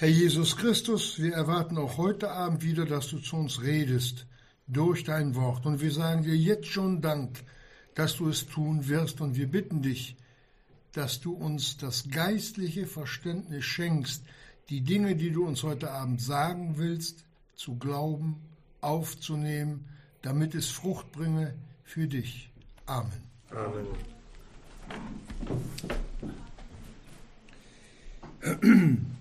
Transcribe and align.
Herr 0.00 0.08
Jesus 0.08 0.56
Christus, 0.56 1.18
wir 1.18 1.34
erwarten 1.34 1.76
auch 1.76 1.98
heute 1.98 2.30
Abend 2.30 2.62
wieder, 2.62 2.86
dass 2.86 3.08
du 3.08 3.18
zu 3.18 3.36
uns 3.36 3.60
redest 3.60 4.24
durch 4.66 5.04
dein 5.04 5.34
Wort. 5.34 5.66
Und 5.66 5.82
wir 5.82 5.92
sagen 5.92 6.22
dir 6.22 6.34
jetzt 6.34 6.68
schon 6.68 7.02
Dank, 7.02 7.44
dass 7.94 8.16
du 8.16 8.30
es 8.30 8.46
tun 8.46 8.88
wirst. 8.88 9.20
Und 9.20 9.36
wir 9.36 9.46
bitten 9.46 9.82
dich, 9.82 10.16
dass 10.94 11.20
du 11.20 11.34
uns 11.34 11.76
das 11.76 12.08
geistliche 12.08 12.86
Verständnis 12.86 13.66
schenkst, 13.66 14.24
die 14.70 14.80
Dinge, 14.80 15.16
die 15.16 15.32
du 15.32 15.44
uns 15.44 15.64
heute 15.64 15.90
Abend 15.90 16.22
sagen 16.22 16.78
willst, 16.78 17.26
zu 17.54 17.76
glauben, 17.76 18.40
aufzunehmen, 18.80 19.84
damit 20.22 20.54
es 20.54 20.70
Frucht 20.70 21.12
bringe 21.12 21.52
für 21.84 22.08
dich. 22.08 22.50
Amen. 22.86 23.12
Amen. 23.50 23.86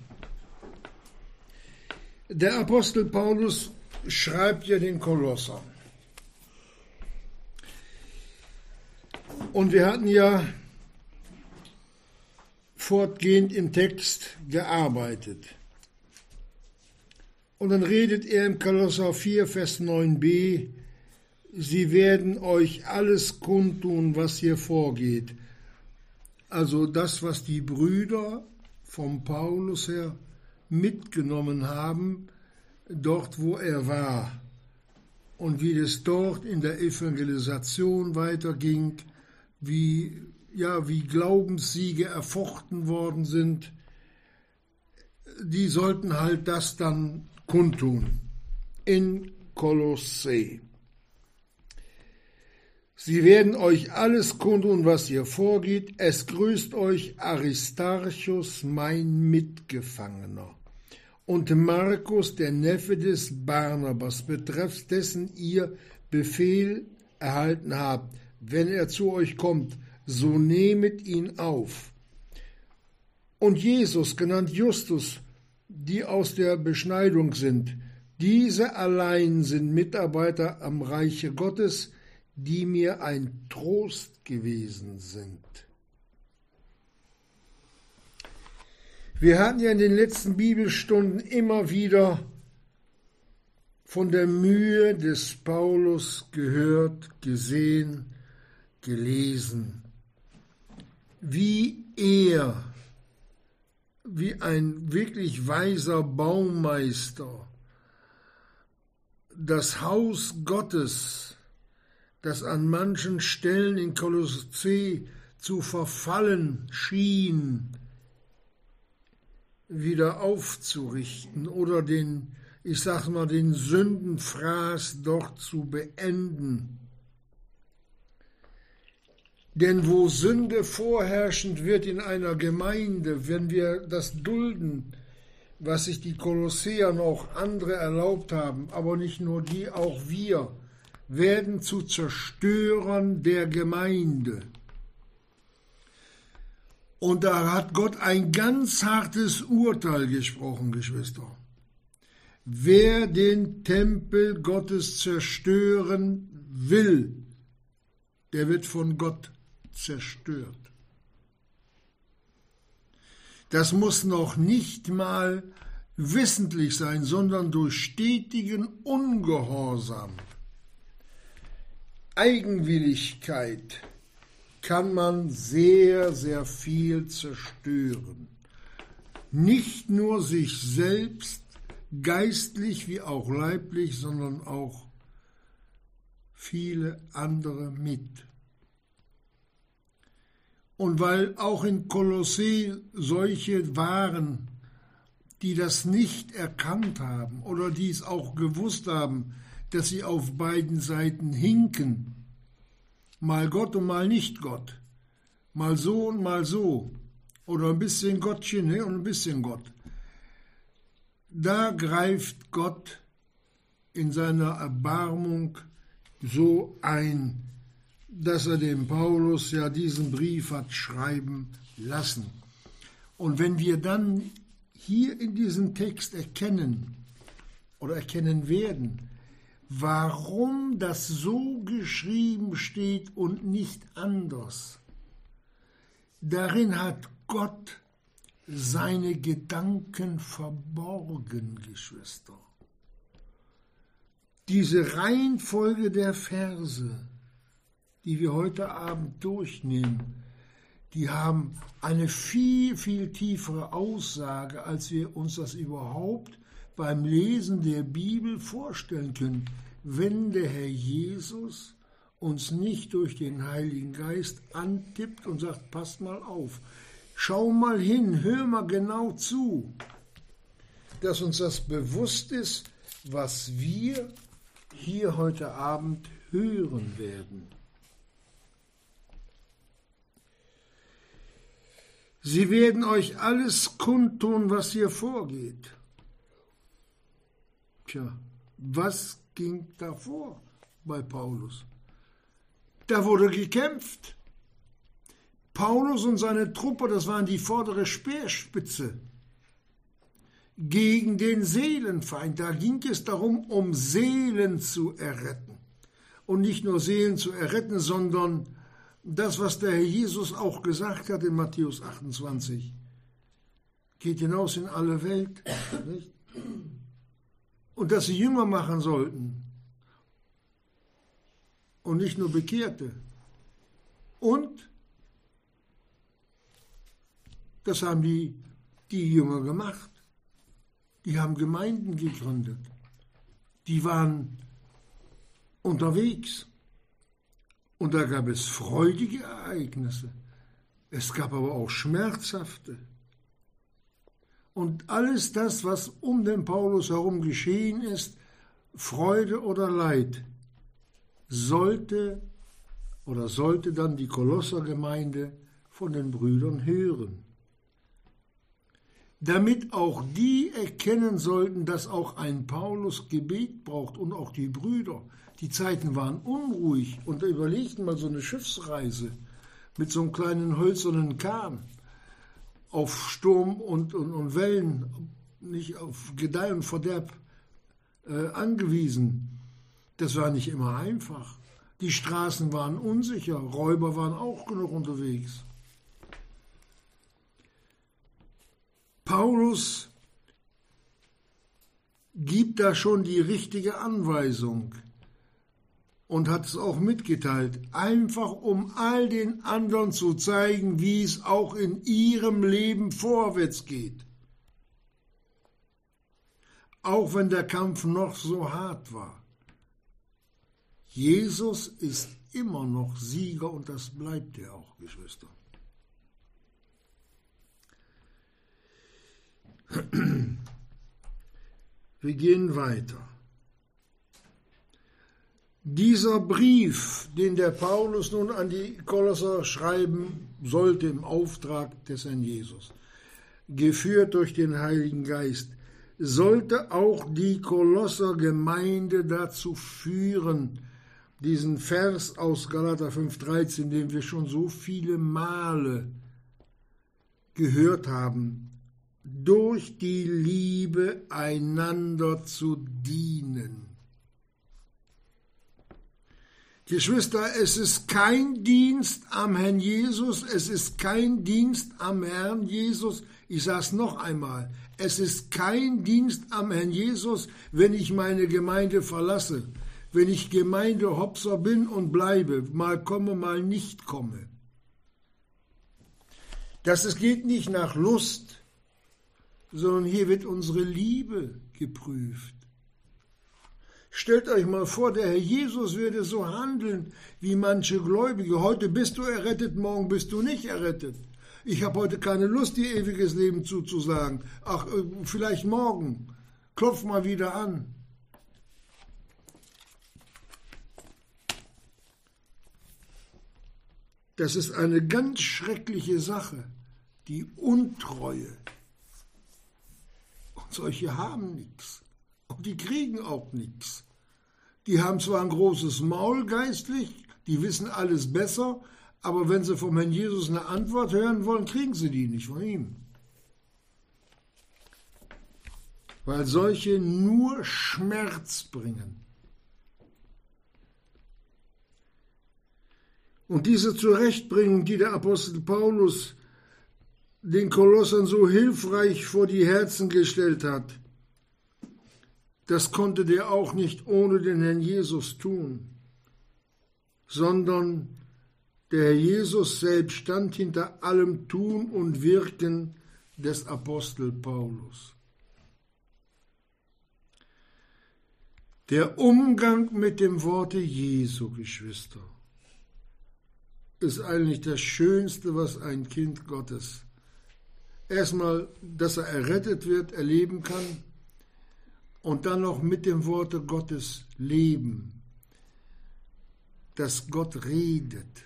Der 2.32 2.59
Apostel 2.59 3.06
Paulus 3.06 3.71
schreibt 4.07 4.68
ja 4.68 4.78
den 4.78 5.00
Kolossern. 5.00 5.64
Und 9.51 9.71
wir 9.71 9.87
hatten 9.87 10.07
ja 10.07 10.46
fortgehend 12.75 13.51
im 13.51 13.73
Text 13.73 14.37
gearbeitet. 14.47 15.43
Und 17.57 17.70
dann 17.70 17.82
redet 17.82 18.25
er 18.25 18.46
im 18.46 18.59
Kolosser 18.59 19.11
4, 19.11 19.48
Vers 19.48 19.82
9b, 19.82 20.68
sie 21.51 21.92
werden 21.92 22.37
euch 22.37 22.86
alles 22.86 23.39
kundtun, 23.39 24.15
was 24.15 24.37
hier 24.37 24.57
vorgeht. 24.57 25.34
Also 26.48 26.86
das, 26.86 27.23
was 27.23 27.43
die 27.43 27.61
Brüder 27.61 28.43
vom 28.84 29.23
Paulus 29.23 29.87
her 29.87 30.15
mitgenommen 30.69 31.68
haben, 31.68 32.28
dort 32.88 33.39
wo 33.39 33.58
er 33.58 33.88
war 33.88 34.31
und 35.38 35.62
wie 35.62 35.73
es 35.73 36.03
dort 36.03 36.45
in 36.45 36.62
der 36.62 36.80
Evangelisation 36.81 38.16
weiterging, 38.16 38.97
wie, 39.62 40.22
ja, 40.53 40.88
wie 40.88 41.02
Glaubenssiege 41.02 42.06
erfochten 42.06 42.88
worden 42.88 43.25
sind, 43.25 43.72
die 45.42 45.67
sollten 45.67 46.20
halt 46.20 46.47
das 46.47 46.75
dann 46.75 47.30
kundtun 47.45 48.20
in 48.86 49.31
Kolosse. 49.56 50.59
Sie 52.95 53.23
werden 53.23 53.56
euch 53.56 53.94
alles 53.94 54.40
kundtun, 54.40 54.84
was 54.84 55.08
hier 55.08 55.25
vorgeht. 55.25 55.94
Es 55.97 56.28
grüßt 56.28 56.73
euch 56.73 57.17
Aristarchus, 57.17 58.64
mein 58.64 59.30
Mitgefangener 59.30 60.59
und 61.30 61.55
Markus, 61.55 62.35
der 62.35 62.52
Neffe 62.52 62.97
des 62.97 63.45
Barnabas, 63.45 64.23
betreffs 64.23 64.88
dessen 64.88 65.30
ihr 65.35 65.77
Befehl 66.09 66.88
erhalten 67.19 67.75
habt, 67.75 68.17
wenn 68.39 68.67
er 68.67 68.88
zu 68.88 69.11
euch 69.11 69.38
kommt, 69.38 69.77
so 70.07 70.39
nehmet 70.39 71.05
ihn 71.05 71.38
auf. 71.38 71.94
Und 73.38 73.59
Jesus, 73.59 74.17
genannt 74.17 74.50
Justus, 74.50 75.19
die 75.67 76.03
aus 76.03 76.33
der 76.33 76.57
Beschneidung 76.57 77.35
sind, 77.35 77.77
diese 78.19 78.75
allein 78.75 79.44
sind 79.44 79.72
Mitarbeiter 79.72 80.63
am 80.63 80.81
Reiche 80.81 81.31
Gottes, 81.31 81.91
die 82.35 82.66
mir 82.66 83.03
ein 83.03 83.45
Trost 83.50 84.25
gewesen 84.25 84.97
sind. 84.97 85.69
Wir 89.22 89.39
hatten 89.39 89.59
ja 89.59 89.72
in 89.72 89.80
den 89.80 89.95
letzten 89.95 90.38
Bibelstunden 90.38 91.20
immer 91.20 91.70
wieder 91.70 92.23
von 93.84 94.12
der 94.12 94.28
Mühe 94.28 94.95
des 94.95 95.36
Paulus 95.36 96.30
gehört, 96.31 97.22
gesehen, 97.22 98.06
gelesen, 98.80 99.84
wie 101.19 101.84
er, 101.97 102.63
wie 104.06 104.41
ein 104.41 104.94
wirklich 104.94 105.46
weiser 105.46 106.01
Baumeister, 106.01 107.46
das 109.36 109.81
Haus 109.81 110.34
Gottes, 110.46 111.36
das 112.22 112.44
an 112.44 112.69
manchen 112.69 113.19
Stellen 113.19 113.78
in 113.78 113.96
Kolossee 113.96 115.09
zu 115.38 115.62
verfallen 115.62 116.68
schien, 116.72 117.78
wieder 119.69 120.22
aufzurichten 120.22 121.47
oder 121.47 121.81
den, 121.81 122.35
ich 122.63 122.81
sag 122.81 123.07
mal, 123.07 123.28
den 123.28 123.53
Sündenfraß 123.53 124.97
dort 125.03 125.40
zu 125.40 125.66
beenden. 125.66 126.80
Denn 129.53 129.88
wo 129.88 130.07
Sünde 130.07 130.63
vorherrschend 130.63 131.63
wird 131.63 131.85
in 131.85 132.00
einer 132.00 132.35
Gemeinde, 132.35 133.28
wenn 133.28 133.50
wir 133.50 133.81
das 133.88 134.13
dulden, 134.22 134.94
was 135.59 135.86
sich 135.86 136.00
die 136.01 136.16
Kolosseer 136.16 137.00
auch 137.00 137.36
andere 137.36 137.74
erlaubt 137.74 138.31
haben, 138.31 138.69
aber 138.72 138.96
nicht 138.97 139.19
nur 139.19 139.41
die, 139.41 139.69
auch 139.69 140.00
wir, 140.07 140.50
werden 141.09 141.62
zu 141.62 141.81
Zerstörern 141.81 143.22
der 143.24 143.47
Gemeinde. 143.47 144.41
Und 147.00 147.24
da 147.24 147.54
hat 147.54 147.74
Gott 147.74 147.98
ein 147.98 148.32
ganz 148.32 148.84
hartes 148.84 149.42
Urteil 149.42 150.08
gesprochen, 150.08 150.72
Geschwister. 150.72 151.36
Wer 152.44 153.08
den 153.08 153.64
Tempel 153.64 154.42
Gottes 154.42 155.00
zerstören 155.00 156.30
will, 156.50 157.26
der 158.34 158.48
wird 158.50 158.66
von 158.66 158.98
Gott 158.98 159.32
zerstört. 159.72 160.58
Das 163.50 163.72
muss 163.72 164.04
noch 164.04 164.36
nicht 164.38 164.90
mal 164.90 165.44
wissentlich 165.96 166.78
sein, 166.78 167.04
sondern 167.04 167.52
durch 167.52 167.76
stetigen 167.76 168.68
Ungehorsam, 168.84 170.12
Eigenwilligkeit, 172.16 173.81
kann 174.62 174.94
man 174.94 175.30
sehr, 175.30 176.14
sehr 176.14 176.46
viel 176.46 177.08
zerstören. 177.08 178.28
Nicht 179.31 179.90
nur 179.90 180.22
sich 180.22 180.59
selbst, 180.62 181.44
geistlich 182.02 182.88
wie 182.88 183.02
auch 183.02 183.30
leiblich, 183.30 183.98
sondern 183.98 184.42
auch 184.42 184.86
viele 186.34 187.00
andere 187.14 187.72
mit. 187.72 188.25
Und 190.78 191.00
weil 191.00 191.36
auch 191.38 191.64
in 191.64 191.88
Kolossee 191.88 192.74
solche 192.94 193.75
waren, 193.75 194.48
die 195.42 195.56
das 195.56 195.86
nicht 195.86 196.34
erkannt 196.34 197.00
haben 197.00 197.44
oder 197.44 197.72
die 197.72 197.90
es 197.90 198.02
auch 198.02 198.36
gewusst 198.36 198.88
haben, 198.88 199.36
dass 199.72 199.90
sie 199.90 200.03
auf 200.03 200.38
beiden 200.38 200.80
Seiten 200.80 201.34
hinken, 201.34 202.19
mal 203.19 203.50
Gott 203.50 203.75
und 203.75 203.85
mal 203.85 204.07
nicht 204.07 204.41
Gott, 204.41 204.80
mal 205.53 205.78
so 205.78 206.07
und 206.07 206.22
mal 206.22 206.46
so, 206.46 206.91
oder 207.46 207.69
ein 207.69 207.80
bisschen 207.80 208.19
Gottchen 208.19 208.68
ne, 208.68 208.85
und 208.85 208.96
ein 208.96 209.03
bisschen 209.03 209.41
Gott. 209.41 209.63
Da 211.31 211.72
greift 211.72 212.52
Gott 212.52 213.00
in 213.94 214.12
seiner 214.12 214.52
Erbarmung 214.52 215.57
so 216.22 216.78
ein, 216.81 217.41
dass 218.07 218.47
er 218.47 218.57
dem 218.57 218.88
Paulus 218.88 219.51
ja 219.51 219.69
diesen 219.69 220.12
Brief 220.12 220.51
hat 220.51 220.72
schreiben 220.72 221.50
lassen. 221.78 222.28
Und 223.18 223.40
wenn 223.40 223.59
wir 223.59 223.78
dann 223.78 224.31
hier 224.74 225.19
in 225.19 225.36
diesem 225.36 225.75
Text 225.75 226.13
erkennen 226.13 226.95
oder 227.80 227.95
erkennen 227.95 228.48
werden, 228.48 229.08
warum 229.69 230.80
das 230.80 231.07
so 231.07 231.62
geschrieben 231.63 232.56
steht 232.56 233.16
und 233.16 233.45
nicht 233.45 233.83
anders. 233.94 234.80
Darin 236.21 236.81
hat 236.81 237.07
Gott 237.27 237.80
seine 238.48 239.16
Gedanken 239.16 240.19
verborgen, 240.19 241.60
Geschwister. 241.62 242.38
Diese 244.48 244.98
Reihenfolge 244.98 245.92
der 245.92 246.16
Verse, 246.16 247.07
die 248.04 248.19
wir 248.19 248.33
heute 248.33 248.71
Abend 248.71 249.24
durchnehmen, 249.24 250.16
die 250.95 251.12
haben 251.12 251.54
eine 251.81 252.07
viel, 252.07 252.75
viel 252.75 253.12
tiefere 253.12 253.71
Aussage, 253.74 254.63
als 254.63 254.89
wir 254.89 255.16
uns 255.16 255.36
das 255.36 255.54
überhaupt 255.54 256.39
beim 256.80 257.04
Lesen 257.04 257.62
der 257.62 257.84
Bibel 257.84 258.40
vorstellen 258.40 259.14
können, 259.14 259.44
wenn 259.84 260.31
der 260.31 260.48
Herr 260.48 260.66
Jesus 260.66 261.76
uns 262.20 262.52
nicht 262.52 262.94
durch 262.94 263.18
den 263.18 263.50
Heiligen 263.50 263.92
Geist 263.92 264.42
antippt 264.54 265.28
und 265.28 265.42
sagt, 265.42 265.72
passt 265.72 266.00
mal 266.00 266.24
auf, 266.24 266.62
schau 267.16 267.52
mal 267.52 267.78
hin, 267.81 268.24
hör 268.24 268.48
mal 268.48 268.66
genau 268.66 269.12
zu. 269.12 269.74
dass 271.02 271.22
uns 271.22 271.40
das 271.40 271.60
bewusst 271.60 272.31
ist, 272.31 272.72
was 273.04 273.58
wir 273.58 274.08
hier 274.74 275.18
heute 275.18 275.52
Abend 275.52 276.10
hören 276.31 276.98
werden. 276.98 277.48
Sie 282.22 282.50
werden 282.50 282.86
euch 282.86 283.20
alles 283.20 283.78
kundtun, 283.78 284.50
was 284.50 284.72
hier 284.72 284.90
vorgeht. 284.90 285.72
Tja, 287.89 288.13
was 288.57 289.18
ging 289.33 289.65
da 289.80 289.95
vor 289.95 290.39
bei 290.86 291.01
Paulus? 291.01 291.65
Da 292.86 293.03
wurde 293.03 293.30
gekämpft. 293.30 294.15
Paulus 295.56 296.06
und 296.06 296.18
seine 296.18 296.53
Truppe, 296.53 296.88
das 296.88 297.07
waren 297.07 297.25
die 297.25 297.39
vordere 297.39 297.88
Speerspitze 297.88 298.94
gegen 300.59 301.18
den 301.18 301.44
Seelenfeind. 301.44 302.39
Da 302.39 302.51
ging 302.51 302.80
es 302.88 303.06
darum, 303.06 303.45
um 303.50 303.74
Seelen 303.74 304.59
zu 304.59 304.95
erretten. 304.95 305.57
Und 306.27 306.42
nicht 306.42 306.63
nur 306.63 306.80
Seelen 306.80 307.18
zu 307.18 307.31
erretten, 307.31 307.80
sondern 307.80 308.45
das, 309.03 309.39
was 309.39 309.57
der 309.57 309.71
Herr 309.71 309.81
Jesus 309.81 310.31
auch 310.31 310.62
gesagt 310.62 311.09
hat 311.09 311.24
in 311.24 311.33
Matthäus 311.33 311.81
28. 311.81 312.71
Geht 313.97 314.19
hinaus 314.19 314.57
in 314.57 314.68
alle 314.68 315.01
Welt. 315.01 315.44
Nicht? 315.88 316.12
Und 317.80 317.94
dass 317.94 318.08
sie 318.08 318.18
Jünger 318.18 318.46
machen 318.46 318.81
sollten. 318.81 319.42
Und 321.81 322.00
nicht 322.00 322.18
nur 322.18 322.30
Bekehrte. 322.30 322.92
Und 324.20 324.70
das 327.64 327.81
haben 327.81 328.02
die, 328.02 328.36
die 328.92 329.14
Jünger 329.14 329.40
gemacht. 329.40 329.90
Die 331.06 331.22
haben 331.22 331.36
Gemeinden 331.36 331.96
gegründet. 331.96 332.60
Die 333.68 333.81
waren 333.86 334.38
unterwegs. 335.62 336.48
Und 337.78 337.94
da 337.94 338.04
gab 338.04 338.28
es 338.28 338.46
freudige 338.46 339.24
Ereignisse. 339.24 340.14
Es 340.92 341.14
gab 341.14 341.31
aber 341.31 341.54
auch 341.54 341.70
schmerzhafte. 341.70 342.78
Und 344.59 344.89
alles 344.89 345.31
das, 345.31 345.63
was 345.63 345.88
um 346.01 346.25
den 346.25 346.44
Paulus 346.44 346.89
herum 346.89 347.21
geschehen 347.21 347.81
ist, 347.81 348.17
Freude 348.75 349.41
oder 349.41 349.71
Leid, 349.71 350.21
sollte 351.29 352.21
oder 353.06 353.29
sollte 353.29 353.71
dann 353.71 353.95
die 353.95 354.09
Kolossergemeinde 354.09 355.31
von 355.69 355.94
den 355.94 356.11
Brüdern 356.11 356.65
hören. 356.65 357.23
Damit 359.21 359.71
auch 359.71 360.03
die 360.13 360.51
erkennen 360.53 361.19
sollten, 361.19 361.65
dass 361.65 361.88
auch 361.88 362.17
ein 362.17 362.45
Paulus 362.45 363.07
Gebet 363.07 363.63
braucht 363.63 363.97
und 363.97 364.11
auch 364.11 364.33
die 364.33 364.50
Brüder. 364.50 365.03
Die 365.39 365.47
Zeiten 365.47 365.95
waren 365.95 366.17
unruhig 366.17 367.00
und 367.06 367.23
überlegten 367.23 367.85
mal 367.85 367.97
so 367.97 368.07
eine 368.07 368.21
Schiffsreise 368.21 369.09
mit 369.77 369.89
so 369.89 370.01
einem 370.01 370.11
kleinen 370.11 370.57
hölzernen 370.57 371.17
Kahn 371.17 371.59
auf 372.71 373.10
Sturm 373.10 373.62
und, 373.62 373.94
und, 373.94 374.13
und 374.13 374.36
Wellen, 374.36 375.12
nicht 375.39 375.77
auf 375.77 376.13
Gedeih 376.16 376.54
und 376.54 376.63
Verderb 376.63 377.13
äh, 378.07 378.27
angewiesen. 378.27 379.39
Das 379.98 380.16
war 380.16 380.31
nicht 380.31 380.48
immer 380.48 380.77
einfach. 380.77 381.38
Die 381.81 381.92
Straßen 381.92 382.51
waren 382.54 382.77
unsicher, 382.77 383.38
Räuber 383.38 383.95
waren 383.95 384.13
auch 384.13 384.45
genug 384.45 384.71
unterwegs. 384.71 385.44
Paulus 389.06 389.89
gibt 392.13 392.60
da 392.60 392.75
schon 392.75 393.04
die 393.04 393.19
richtige 393.19 393.80
Anweisung 393.80 394.75
und 396.09 396.27
hat 396.27 396.47
es 396.47 396.57
auch 396.57 396.79
mitgeteilt, 396.79 397.61
einfach 397.71 398.31
um 398.31 398.73
all 398.75 399.07
den 399.09 399.44
anderen 399.44 399.91
zu 399.91 400.15
zeigen, 400.15 400.79
wie 400.79 401.03
es 401.03 401.23
auch 401.23 401.53
in 401.53 401.83
ihrem 401.83 402.41
Leben 402.44 402.91
vorwärts 402.91 403.65
geht. 403.65 404.07
Auch 406.81 407.13
wenn 407.13 407.29
der 407.29 407.45
Kampf 407.45 407.85
noch 407.85 408.15
so 408.15 408.51
hart 408.51 408.91
war. 408.91 409.23
Jesus 410.88 411.67
ist 411.67 412.09
immer 412.33 412.65
noch 412.65 412.97
Sieger 412.97 413.53
und 413.53 413.69
das 413.69 413.91
bleibt 413.91 414.39
er 414.39 414.56
auch, 414.56 414.77
Geschwister. 414.79 415.27
Wir 422.01 422.13
gehen 422.15 422.56
weiter. 422.56 423.08
Dieser 425.63 426.21
Brief, 426.21 427.09
den 427.17 427.35
der 427.35 427.51
Paulus 427.51 428.13
nun 428.13 428.31
an 428.31 428.50
die 428.50 428.77
Kolosser 428.85 429.44
schreiben 429.44 430.29
sollte 430.41 430.88
im 430.88 431.03
Auftrag 431.03 431.83
des 431.85 432.06
Herrn 432.06 432.23
Jesus, 432.23 432.73
geführt 433.50 434.13
durch 434.13 434.33
den 434.33 434.57
Heiligen 434.57 435.03
Geist, 435.03 435.50
sollte 435.97 436.71
auch 436.71 437.13
die 437.13 437.41
Kolosser 437.41 438.15
Gemeinde 438.15 439.03
dazu 439.03 439.53
führen, 439.53 440.59
diesen 441.19 441.57
Vers 441.57 442.17
aus 442.17 442.50
Galater 442.50 442.88
5,13, 442.88 443.69
den 443.69 443.91
wir 443.91 444.01
schon 444.01 444.27
so 444.27 444.47
viele 444.47 444.97
Male 444.97 445.88
gehört 447.33 447.88
haben, 447.88 448.50
durch 449.03 449.77
die 449.77 450.03
Liebe 450.03 451.01
einander 451.09 452.23
zu 452.23 452.56
dienen. 452.56 453.69
Geschwister, 456.69 457.36
es 457.42 457.57
ist 457.57 457.88
kein 457.88 458.44
Dienst 458.44 459.01
am 459.10 459.36
Herrn 459.36 459.60
Jesus, 459.60 460.21
es 460.21 460.50
ist 460.50 460.77
kein 460.77 461.24
Dienst 461.24 461.71
am 461.80 462.04
Herrn 462.04 462.45
Jesus. 462.45 463.01
Ich 463.27 463.45
sage 463.45 463.62
es 463.62 463.71
noch 463.71 463.98
einmal, 463.98 464.51
es 464.77 465.00
ist 465.00 465.31
kein 465.31 465.83
Dienst 465.83 466.25
am 466.30 466.51
Herrn 466.51 466.69
Jesus, 466.69 467.27
wenn 467.51 467.74
ich 467.74 467.92
meine 467.92 468.27
Gemeinde 468.27 468.83
verlasse, 468.83 469.48
wenn 469.94 470.10
ich 470.10 470.30
Gemeindehopser 470.30 471.39
bin 471.39 471.68
und 471.68 471.92
bleibe, 471.92 472.44
mal 472.54 472.83
komme, 472.83 473.16
mal 473.16 473.42
nicht 473.42 473.88
komme. 473.88 474.30
Das 476.62 476.86
es 476.86 476.98
geht 476.98 477.25
nicht 477.25 477.50
nach 477.50 477.74
Lust, 477.74 478.44
sondern 479.51 479.86
hier 479.86 480.07
wird 480.07 480.24
unsere 480.24 480.62
Liebe 480.62 481.33
geprüft. 481.54 482.38
Stellt 483.90 484.28
euch 484.30 484.46
mal 484.46 484.66
vor, 484.66 484.94
der 484.94 485.08
Herr 485.08 485.18
Jesus 485.18 485.76
würde 485.76 486.04
so 486.04 486.28
handeln 486.28 486.94
wie 487.19 487.36
manche 487.36 487.80
Gläubige. 487.80 488.42
Heute 488.42 488.69
bist 488.69 488.98
du 488.98 489.04
errettet, 489.04 489.56
morgen 489.56 489.90
bist 489.90 490.12
du 490.12 490.22
nicht 490.22 490.46
errettet. 490.46 490.96
Ich 491.44 491.64
habe 491.64 491.80
heute 491.80 492.00
keine 492.00 492.26
Lust, 492.26 492.58
dir 492.58 492.76
ewiges 492.76 493.16
Leben 493.16 493.44
zuzusagen. 493.44 494.24
Ach, 494.44 494.68
äh, 494.68 494.84
vielleicht 495.04 495.46
morgen. 495.46 496.16
Klopf 496.56 496.84
mal 496.84 497.04
wieder 497.04 497.34
an. 497.34 497.74
Das 504.18 504.36
ist 504.36 504.52
eine 504.52 504.86
ganz 504.86 505.22
schreckliche 505.22 506.02
Sache, 506.02 506.44
die 507.08 507.26
Untreue. 507.38 508.36
Und 510.36 510.54
solche 510.54 510.98
haben 510.98 511.36
nichts. 511.36 511.81
Die 512.38 512.55
kriegen 512.55 513.01
auch 513.01 513.33
nichts. 513.33 513.83
Die 514.67 514.81
haben 514.81 515.00
zwar 515.00 515.21
ein 515.21 515.29
großes 515.29 515.81
Maul 515.81 516.25
geistlich, 516.25 517.03
die 517.27 517.41
wissen 517.41 517.67
alles 517.67 518.13
besser, 518.13 518.62
aber 519.01 519.29
wenn 519.29 519.43
sie 519.43 519.57
vom 519.57 519.77
Herrn 519.77 519.91
Jesus 519.91 520.29
eine 520.29 520.45
Antwort 520.45 520.93
hören 520.93 521.25
wollen, 521.25 521.45
kriegen 521.45 521.74
sie 521.74 521.89
die 521.89 522.07
nicht 522.07 522.27
von 522.27 522.41
ihm. 522.41 522.75
Weil 526.05 526.25
solche 526.25 526.79
nur 526.79 527.43
Schmerz 527.43 528.43
bringen. 528.43 529.05
Und 533.27 533.45
diese 533.45 533.75
Zurechtbringung, 533.75 534.65
die 534.65 534.77
der 534.77 534.93
Apostel 534.93 535.39
Paulus 535.39 536.15
den 537.21 537.50
Kolossern 537.50 538.07
so 538.07 538.27
hilfreich 538.27 539.05
vor 539.05 539.27
die 539.27 539.45
Herzen 539.45 539.88
gestellt 539.88 540.43
hat, 540.43 540.79
das 542.49 542.71
konnte 542.71 543.05
der 543.05 543.29
auch 543.29 543.53
nicht 543.53 543.85
ohne 543.85 544.19
den 544.19 544.41
Herrn 544.41 544.59
Jesus 544.59 545.19
tun, 545.19 545.69
sondern 547.05 547.89
der 548.71 548.85
Herr 548.85 548.95
Jesus 548.95 549.59
selbst 549.59 549.97
stand 549.97 550.33
hinter 550.33 550.83
allem 550.83 551.27
Tun 551.27 551.69
und 551.69 552.01
Wirken 552.01 552.73
des 553.17 553.45
Apostel 553.45 554.11
Paulus. 554.11 554.95
Der 558.71 558.97
Umgang 558.97 559.71
mit 559.71 559.99
dem 559.99 560.23
Worte 560.23 560.57
Jesu, 560.57 561.29
Geschwister, 561.29 562.03
ist 563.79 563.99
eigentlich 563.99 564.41
das 564.41 564.59
Schönste, 564.59 565.35
was 565.35 565.61
ein 565.61 565.87
Kind 565.87 566.25
Gottes 566.25 566.81
erstmal, 567.89 568.47
dass 568.63 568.97
er 568.97 569.05
errettet 569.05 569.67
wird, 569.67 569.91
erleben 569.91 570.41
kann 570.41 570.88
und 572.01 572.25
dann 572.25 572.41
noch 572.41 572.61
mit 572.61 572.85
dem 572.85 573.05
Worte 573.05 573.41
Gottes 573.41 574.05
leben, 574.17 574.93
dass 576.75 577.07
Gott 577.07 577.45
redet 577.45 578.23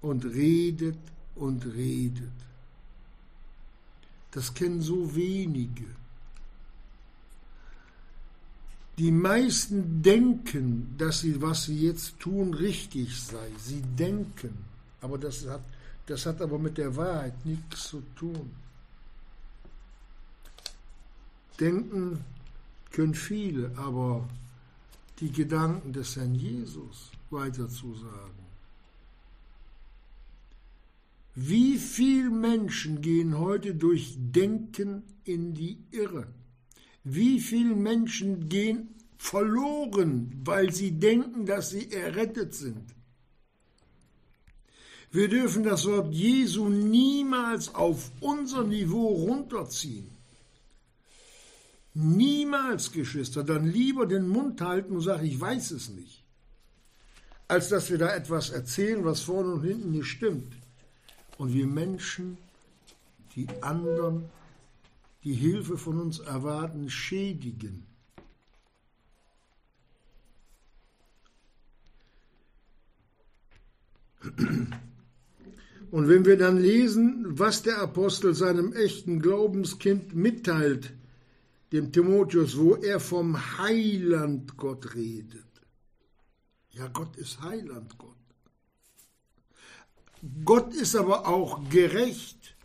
und 0.00 0.24
redet 0.24 0.98
und 1.34 1.66
redet. 1.66 2.30
Das 4.30 4.54
kennen 4.54 4.82
so 4.82 5.14
wenige. 5.14 5.86
Die 8.98 9.10
meisten 9.10 10.02
denken, 10.02 10.94
dass 10.96 11.20
sie, 11.20 11.40
was 11.42 11.64
sie 11.64 11.86
jetzt 11.86 12.18
tun, 12.18 12.54
richtig 12.54 13.20
sei. 13.20 13.50
Sie 13.58 13.82
denken, 13.82 14.64
aber 15.00 15.18
das 15.18 15.46
hat, 15.46 15.62
das 16.06 16.24
hat 16.24 16.40
aber 16.40 16.58
mit 16.58 16.78
der 16.78 16.96
Wahrheit 16.96 17.44
nichts 17.44 17.88
zu 17.88 18.02
tun. 18.14 18.52
Denken 21.60 22.24
können 22.96 23.14
viele, 23.14 23.76
aber 23.76 24.26
die 25.18 25.30
Gedanken 25.30 25.92
des 25.92 26.16
Herrn 26.16 26.34
Jesus 26.34 27.10
weiterzusagen. 27.28 28.46
Wie 31.34 31.76
viele 31.76 32.30
Menschen 32.30 33.02
gehen 33.02 33.38
heute 33.38 33.74
durch 33.74 34.14
Denken 34.16 35.02
in 35.24 35.52
die 35.52 35.76
Irre? 35.90 36.28
Wie 37.04 37.38
viele 37.40 37.74
Menschen 37.74 38.48
gehen 38.48 38.94
verloren, 39.18 40.32
weil 40.42 40.72
sie 40.72 40.92
denken, 40.92 41.44
dass 41.44 41.68
sie 41.72 41.92
errettet 41.92 42.54
sind? 42.54 42.94
Wir 45.10 45.28
dürfen 45.28 45.64
das 45.64 45.84
Wort 45.84 46.14
Jesu 46.14 46.70
niemals 46.70 47.74
auf 47.74 48.10
unser 48.20 48.64
Niveau 48.64 49.08
runterziehen. 49.08 50.15
Niemals, 51.98 52.92
Geschwister, 52.92 53.42
dann 53.42 53.64
lieber 53.64 54.04
den 54.04 54.28
Mund 54.28 54.60
halten 54.60 54.96
und 54.96 55.00
sagen, 55.00 55.24
ich 55.24 55.40
weiß 55.40 55.70
es 55.70 55.88
nicht, 55.88 56.22
als 57.48 57.70
dass 57.70 57.88
wir 57.88 57.96
da 57.96 58.14
etwas 58.14 58.50
erzählen, 58.50 59.02
was 59.02 59.22
vorne 59.22 59.54
und 59.54 59.62
hinten 59.62 59.92
nicht 59.92 60.06
stimmt 60.06 60.52
und 61.38 61.54
wir 61.54 61.66
Menschen 61.66 62.36
die 63.34 63.48
anderen, 63.62 64.26
die 65.24 65.32
Hilfe 65.32 65.78
von 65.78 65.98
uns 65.98 66.18
erwarten, 66.18 66.90
schädigen. 66.90 67.86
Und 75.90 76.08
wenn 76.08 76.26
wir 76.26 76.36
dann 76.36 76.58
lesen, 76.58 77.24
was 77.38 77.62
der 77.62 77.78
Apostel 77.78 78.34
seinem 78.34 78.74
echten 78.74 79.18
Glaubenskind 79.20 80.14
mitteilt, 80.14 80.92
dem 81.72 81.92
Timotheus, 81.92 82.56
wo 82.56 82.76
er 82.76 83.00
vom 83.00 83.58
Heiland 83.58 84.56
Gott 84.56 84.94
redet. 84.94 85.44
Ja, 86.70 86.88
Gott 86.88 87.16
ist 87.16 87.40
Heiland 87.42 87.96
Gott. 87.98 88.14
Gott 90.44 90.74
ist 90.74 90.94
aber 90.96 91.26
auch 91.26 91.68
gerecht. 91.70 92.56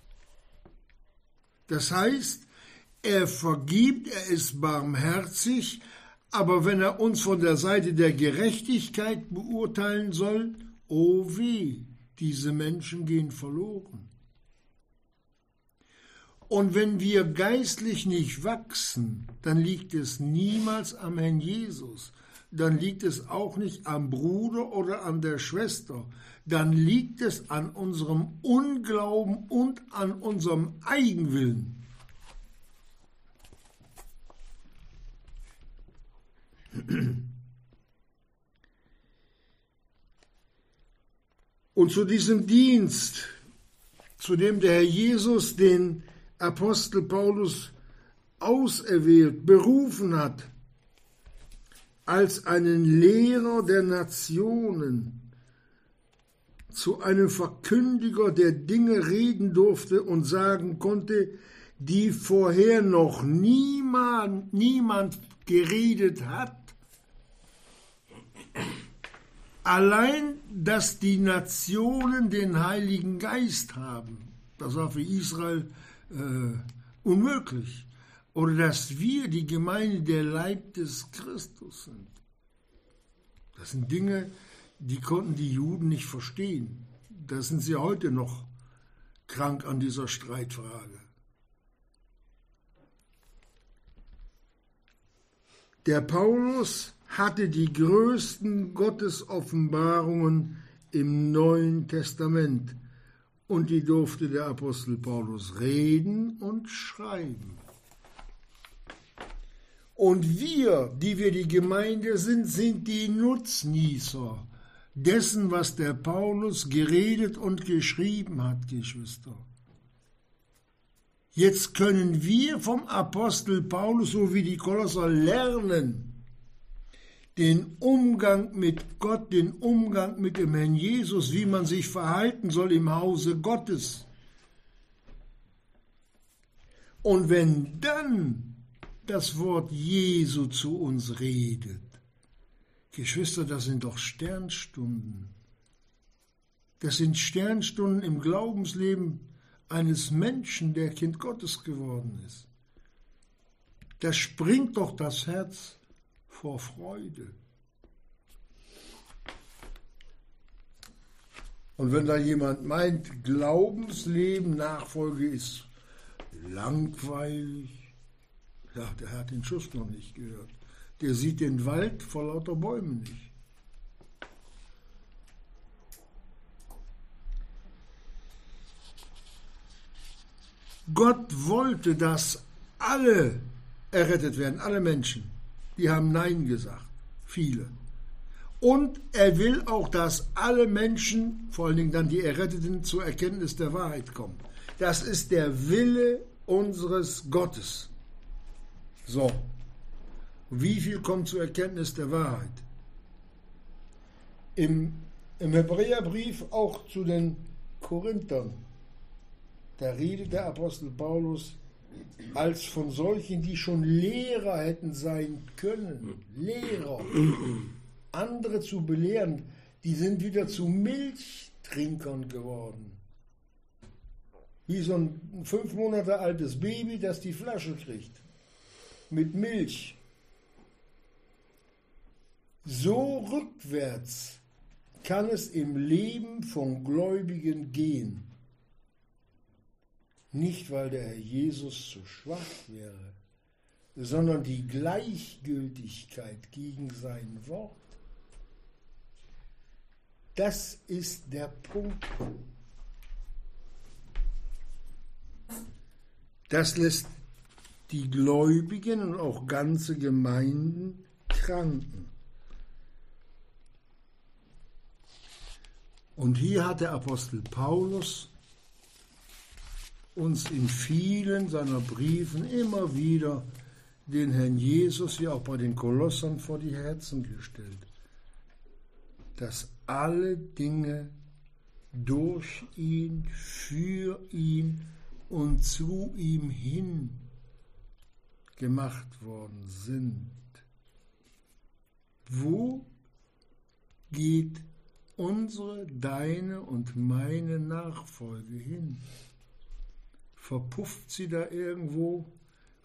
Das 1.68 1.92
heißt, 1.92 2.48
er 3.02 3.28
vergibt, 3.28 4.08
er 4.10 4.28
ist 4.28 4.60
barmherzig, 4.62 5.82
aber 6.30 6.66
wenn 6.66 6.82
er 6.82 7.00
uns 7.00 7.22
von 7.22 7.40
der 7.40 7.58
Seite 7.58 7.94
der 7.94 8.14
Gerechtigkeit 8.14 9.30
beurteilen 9.30 10.12
soll, 10.12 10.56
oh 10.88 11.26
weh, 11.38 11.86
diese 12.20 12.52
Menschen 12.52 13.06
gehen 13.06 13.32
verloren. 13.32 14.11
Und 16.52 16.76
wenn 16.76 17.00
wir 17.00 17.24
geistlich 17.24 18.06
nicht 18.06 18.44
wachsen, 18.44 19.26
dann 19.42 19.58
liegt 19.58 19.94
es 19.94 20.20
niemals 20.20 20.94
am 20.94 21.18
Herrn 21.18 21.40
Jesus, 21.40 22.12
dann 22.52 22.78
liegt 22.78 23.04
es 23.04 23.30
auch 23.30 23.56
nicht 23.56 23.88
am 23.88 24.10
Bruder 24.10 24.74
oder 24.74 25.06
an 25.06 25.22
der 25.22 25.40
Schwester, 25.40 26.06
dann 26.46 26.74
liegt 26.74 27.22
es 27.22 27.50
an 27.50 27.70
unserem 27.70 28.38
Unglauben 28.42 29.46
und 29.48 29.82
an 29.92 30.12
unserem 30.12 30.74
Eigenwillen. 30.82 31.86
Und 41.74 41.94
zu 41.94 42.04
diesem 42.04 42.46
Dienst, 42.46 43.30
zu 44.18 44.36
dem 44.36 44.60
der 44.60 44.74
Herr 44.74 44.82
Jesus 44.82 45.56
den 45.56 46.04
Apostel 46.42 47.04
Paulus 47.04 47.72
auserwählt, 48.40 49.46
berufen 49.46 50.18
hat, 50.18 50.44
als 52.06 52.46
einen 52.46 52.84
Lehrer 53.00 53.64
der 53.64 53.84
Nationen, 53.84 55.22
zu 56.72 57.02
einem 57.02 57.30
Verkündiger, 57.30 58.32
der 58.32 58.52
Dinge 58.54 59.08
reden 59.08 59.54
durfte 59.54 60.04
und 60.04 60.24
sagen 60.24 60.80
konnte, 60.80 61.38
die 61.80 62.12
vorher 62.12 62.82
noch 62.82 63.24
niemand, 63.24 64.54
niemand 64.54 65.20
geredet 65.46 66.26
hat. 66.26 66.56
Allein, 69.64 70.40
dass 70.50 71.00
die 71.00 71.18
Nationen 71.18 72.30
den 72.30 72.66
Heiligen 72.66 73.20
Geist 73.20 73.76
haben, 73.76 74.18
das 74.58 74.76
war 74.76 74.92
für 74.92 75.02
Israel 75.02 75.68
äh, 76.14 76.58
unmöglich. 77.04 77.86
Oder 78.34 78.56
dass 78.56 78.98
wir 79.00 79.28
die 79.28 79.46
Gemeinde 79.46 80.02
der 80.02 80.24
Leib 80.24 80.74
des 80.76 81.12
Christus 81.12 81.86
sind. 81.86 82.08
Das 83.58 83.72
sind 83.72 83.92
Dinge, 83.92 84.32
die 84.80 85.00
konnten 85.00 85.36
die 85.36 85.52
Juden 85.52 85.90
nicht 85.90 86.06
verstehen. 86.06 86.88
Da 87.10 87.42
sind 87.42 87.62
sie 87.62 87.76
heute 87.76 88.10
noch 88.10 88.46
krank 89.28 89.66
an 89.66 89.80
dieser 89.80 90.08
Streitfrage. 90.08 91.00
Der 95.86 96.02
Paulus 96.02 96.94
hatte 97.08 97.50
die 97.50 97.72
größten 97.72 98.74
Gottesoffenbarungen 98.74 100.58
im 100.92 101.32
Neuen 101.32 101.88
Testament 101.88 102.76
und 103.52 103.70
die 103.70 103.84
durfte 103.84 104.30
der 104.30 104.46
Apostel 104.46 104.96
Paulus 104.96 105.60
reden 105.60 106.38
und 106.40 106.70
schreiben. 106.70 107.58
Und 109.94 110.40
wir, 110.40 110.90
die 110.98 111.18
wir 111.18 111.34
die 111.34 111.50
Gemeinde 111.50 112.18
sind, 112.18 112.48
sind 112.48 112.88
die 112.88 113.10
Nutznießer 113.10 114.38
dessen, 114.96 115.52
was 115.52 115.76
der 115.76 115.94
Paulus 115.94 116.70
geredet 116.70 117.38
und 117.38 117.66
geschrieben 117.66 118.42
hat, 118.42 118.70
Geschwister. 118.70 119.36
Jetzt 121.34 121.74
können 121.74 122.24
wir 122.24 122.58
vom 122.62 122.88
Apostel 122.88 123.64
Paulus, 123.64 124.12
so 124.12 124.34
wie 124.34 124.44
die 124.44 124.58
Kolosser, 124.58 125.10
lernen, 125.10 126.11
den 127.42 127.76
Umgang 127.80 128.56
mit 128.56 129.00
Gott, 129.00 129.34
den 129.34 129.54
Umgang 129.54 130.22
mit 130.22 130.38
dem 130.38 130.54
Herrn 130.54 130.76
Jesus, 130.76 131.34
wie 131.34 131.48
man 131.48 131.66
sich 131.66 131.88
verhalten 131.88 132.52
soll 132.52 132.72
im 132.72 132.92
Hause 132.92 133.36
Gottes. 133.36 134.06
Und 137.02 137.30
wenn 137.30 137.82
dann 137.82 138.58
das 139.08 139.40
Wort 139.40 139.72
Jesu 139.72 140.46
zu 140.46 140.78
uns 140.78 141.20
redet, 141.20 141.82
Geschwister, 142.92 143.44
das 143.44 143.66
sind 143.66 143.86
doch 143.86 143.98
Sternstunden. 143.98 145.34
Das 146.78 146.98
sind 146.98 147.18
Sternstunden 147.18 148.04
im 148.04 148.20
Glaubensleben 148.20 149.20
eines 149.68 150.12
Menschen, 150.12 150.76
der 150.76 150.92
Kind 150.92 151.18
Gottes 151.18 151.64
geworden 151.64 152.20
ist. 152.28 152.46
Da 154.00 154.14
springt 154.14 154.78
doch 154.78 154.96
das 154.96 155.26
Herz 155.26 155.81
vor 156.42 156.60
Freude. 156.60 157.34
Und 161.78 161.94
wenn 161.94 162.06
da 162.06 162.18
jemand 162.18 162.66
meint, 162.66 163.24
Glaubensleben, 163.24 164.58
Nachfolge 164.58 165.30
ist 165.30 165.64
langweilig, 166.44 167.96
ja, 168.76 168.86
der 169.00 169.12
hat 169.12 169.32
den 169.32 169.44
Schuss 169.44 169.74
noch 169.74 169.88
nicht 169.88 170.14
gehört 170.16 170.50
der 171.02 171.16
sieht 171.16 171.40
den 171.40 171.66
Wald 171.66 172.04
vor 172.04 172.24
lauter 172.24 172.56
Bäumen 172.56 173.00
nicht. 173.00 173.32
Gott 180.94 181.28
wollte, 181.48 181.96
dass 181.96 182.44
alle 182.78 183.40
errettet 183.92 184.38
werden, 184.38 184.60
alle 184.60 184.80
Menschen. 184.80 185.31
Die 185.82 185.90
haben 185.90 186.12
Nein 186.12 186.46
gesagt, 186.46 186.86
viele. 187.26 187.66
Und 188.60 189.02
er 189.14 189.40
will 189.40 189.64
auch, 189.66 189.90
dass 189.90 190.30
alle 190.36 190.68
Menschen, 190.68 191.48
vor 191.50 191.66
allen 191.66 191.78
Dingen 191.78 191.92
dann 191.92 192.08
die 192.08 192.22
Erretteten, 192.22 192.84
zur 192.84 193.04
Erkenntnis 193.04 193.56
der 193.56 193.74
Wahrheit 193.74 194.14
kommen. 194.14 194.36
Das 194.78 195.02
ist 195.02 195.32
der 195.32 195.70
Wille 195.70 196.22
unseres 196.46 197.32
Gottes. 197.32 197.90
So, 199.08 199.32
Wie 200.52 200.80
viel 200.80 201.00
kommt 201.00 201.30
zur 201.30 201.42
Erkenntnis 201.42 201.96
der 201.96 202.12
Wahrheit? 202.12 202.52
Im, 204.54 204.94
im 205.40 205.54
Hebräerbrief 205.54 206.44
auch 206.52 206.86
zu 206.90 207.04
den 207.06 207.38
Korinthern, 207.80 208.54
da 209.78 209.92
redet 209.94 210.34
der 210.34 210.46
Apostel 210.46 210.92
Paulus 210.92 211.56
als 212.34 212.66
von 212.66 212.92
solchen, 212.92 213.42
die 213.42 213.58
schon 213.58 213.84
Lehrer 213.84 214.60
hätten 214.60 214.94
sein 214.94 215.44
können. 215.56 216.24
Lehrer. 216.36 217.04
Andere 218.12 218.60
zu 218.62 218.82
belehren, 218.86 219.44
die 219.84 219.96
sind 219.96 220.24
wieder 220.24 220.48
zu 220.48 220.68
Milchtrinkern 220.68 222.28
geworden. 222.30 222.98
Wie 224.68 224.82
so 224.82 224.96
ein 224.96 225.20
fünf 225.44 225.74
Monate 225.74 226.20
altes 226.20 226.60
Baby, 226.60 227.00
das 227.00 227.20
die 227.20 227.34
Flasche 227.34 227.76
kriegt. 227.76 228.22
Mit 229.10 229.34
Milch. 229.34 229.98
So 232.64 233.26
rückwärts 233.32 234.40
kann 235.04 235.30
es 235.30 235.48
im 235.48 235.76
Leben 235.76 236.44
von 236.44 236.84
Gläubigen 236.84 237.72
gehen. 237.72 238.31
Nicht, 240.32 240.72
weil 240.72 240.90
der 240.90 241.04
Herr 241.04 241.16
Jesus 241.16 241.90
zu 241.90 242.06
schwach 242.06 242.40
wäre, 242.68 243.14
sondern 243.96 244.44
die 244.44 244.66
Gleichgültigkeit 244.66 246.52
gegen 246.52 246.90
sein 246.90 247.40
Wort. 247.48 247.76
Das 250.36 250.80
ist 250.88 251.32
der 251.32 251.50
Punkt. 251.50 252.06
Das 256.48 256.78
lässt 256.78 257.08
die 257.92 258.10
Gläubigen 258.10 259.02
und 259.02 259.20
auch 259.20 259.46
ganze 259.46 259.98
Gemeinden 259.98 261.04
kranken. 261.28 262.10
Und 266.16 266.36
hier 266.36 266.68
hat 266.68 266.82
der 266.82 266.92
Apostel 266.92 267.42
Paulus 267.42 268.31
uns 270.16 270.50
in 270.50 270.68
vielen 270.68 271.48
seiner 271.50 271.80
Briefen 271.80 272.50
immer 272.50 272.96
wieder 272.96 273.44
den 274.06 274.32
Herrn 274.32 274.58
Jesus, 274.58 275.20
wie 275.20 275.28
auch 275.28 275.42
bei 275.42 275.58
den 275.58 275.76
Kolossern, 275.76 276.40
vor 276.40 276.60
die 276.60 276.76
Herzen 276.76 277.24
gestellt, 277.24 277.88
dass 279.38 279.72
alle 279.86 280.38
Dinge 280.38 281.10
durch 281.94 282.64
ihn, 282.76 283.26
für 283.32 284.20
ihn 284.32 284.82
und 285.30 285.64
zu 285.64 286.14
ihm 286.16 286.50
hin 286.50 287.10
gemacht 288.58 289.22
worden 289.22 289.64
sind. 289.68 290.30
Wo 292.28 292.86
geht 294.12 294.62
unsere, 295.16 295.88
deine 295.88 296.62
und 296.62 296.96
meine 296.96 297.60
Nachfolge 297.60 298.56
hin? 298.56 299.00
Verpufft 300.52 301.10
sie 301.10 301.30
da 301.30 301.50
irgendwo 301.50 302.26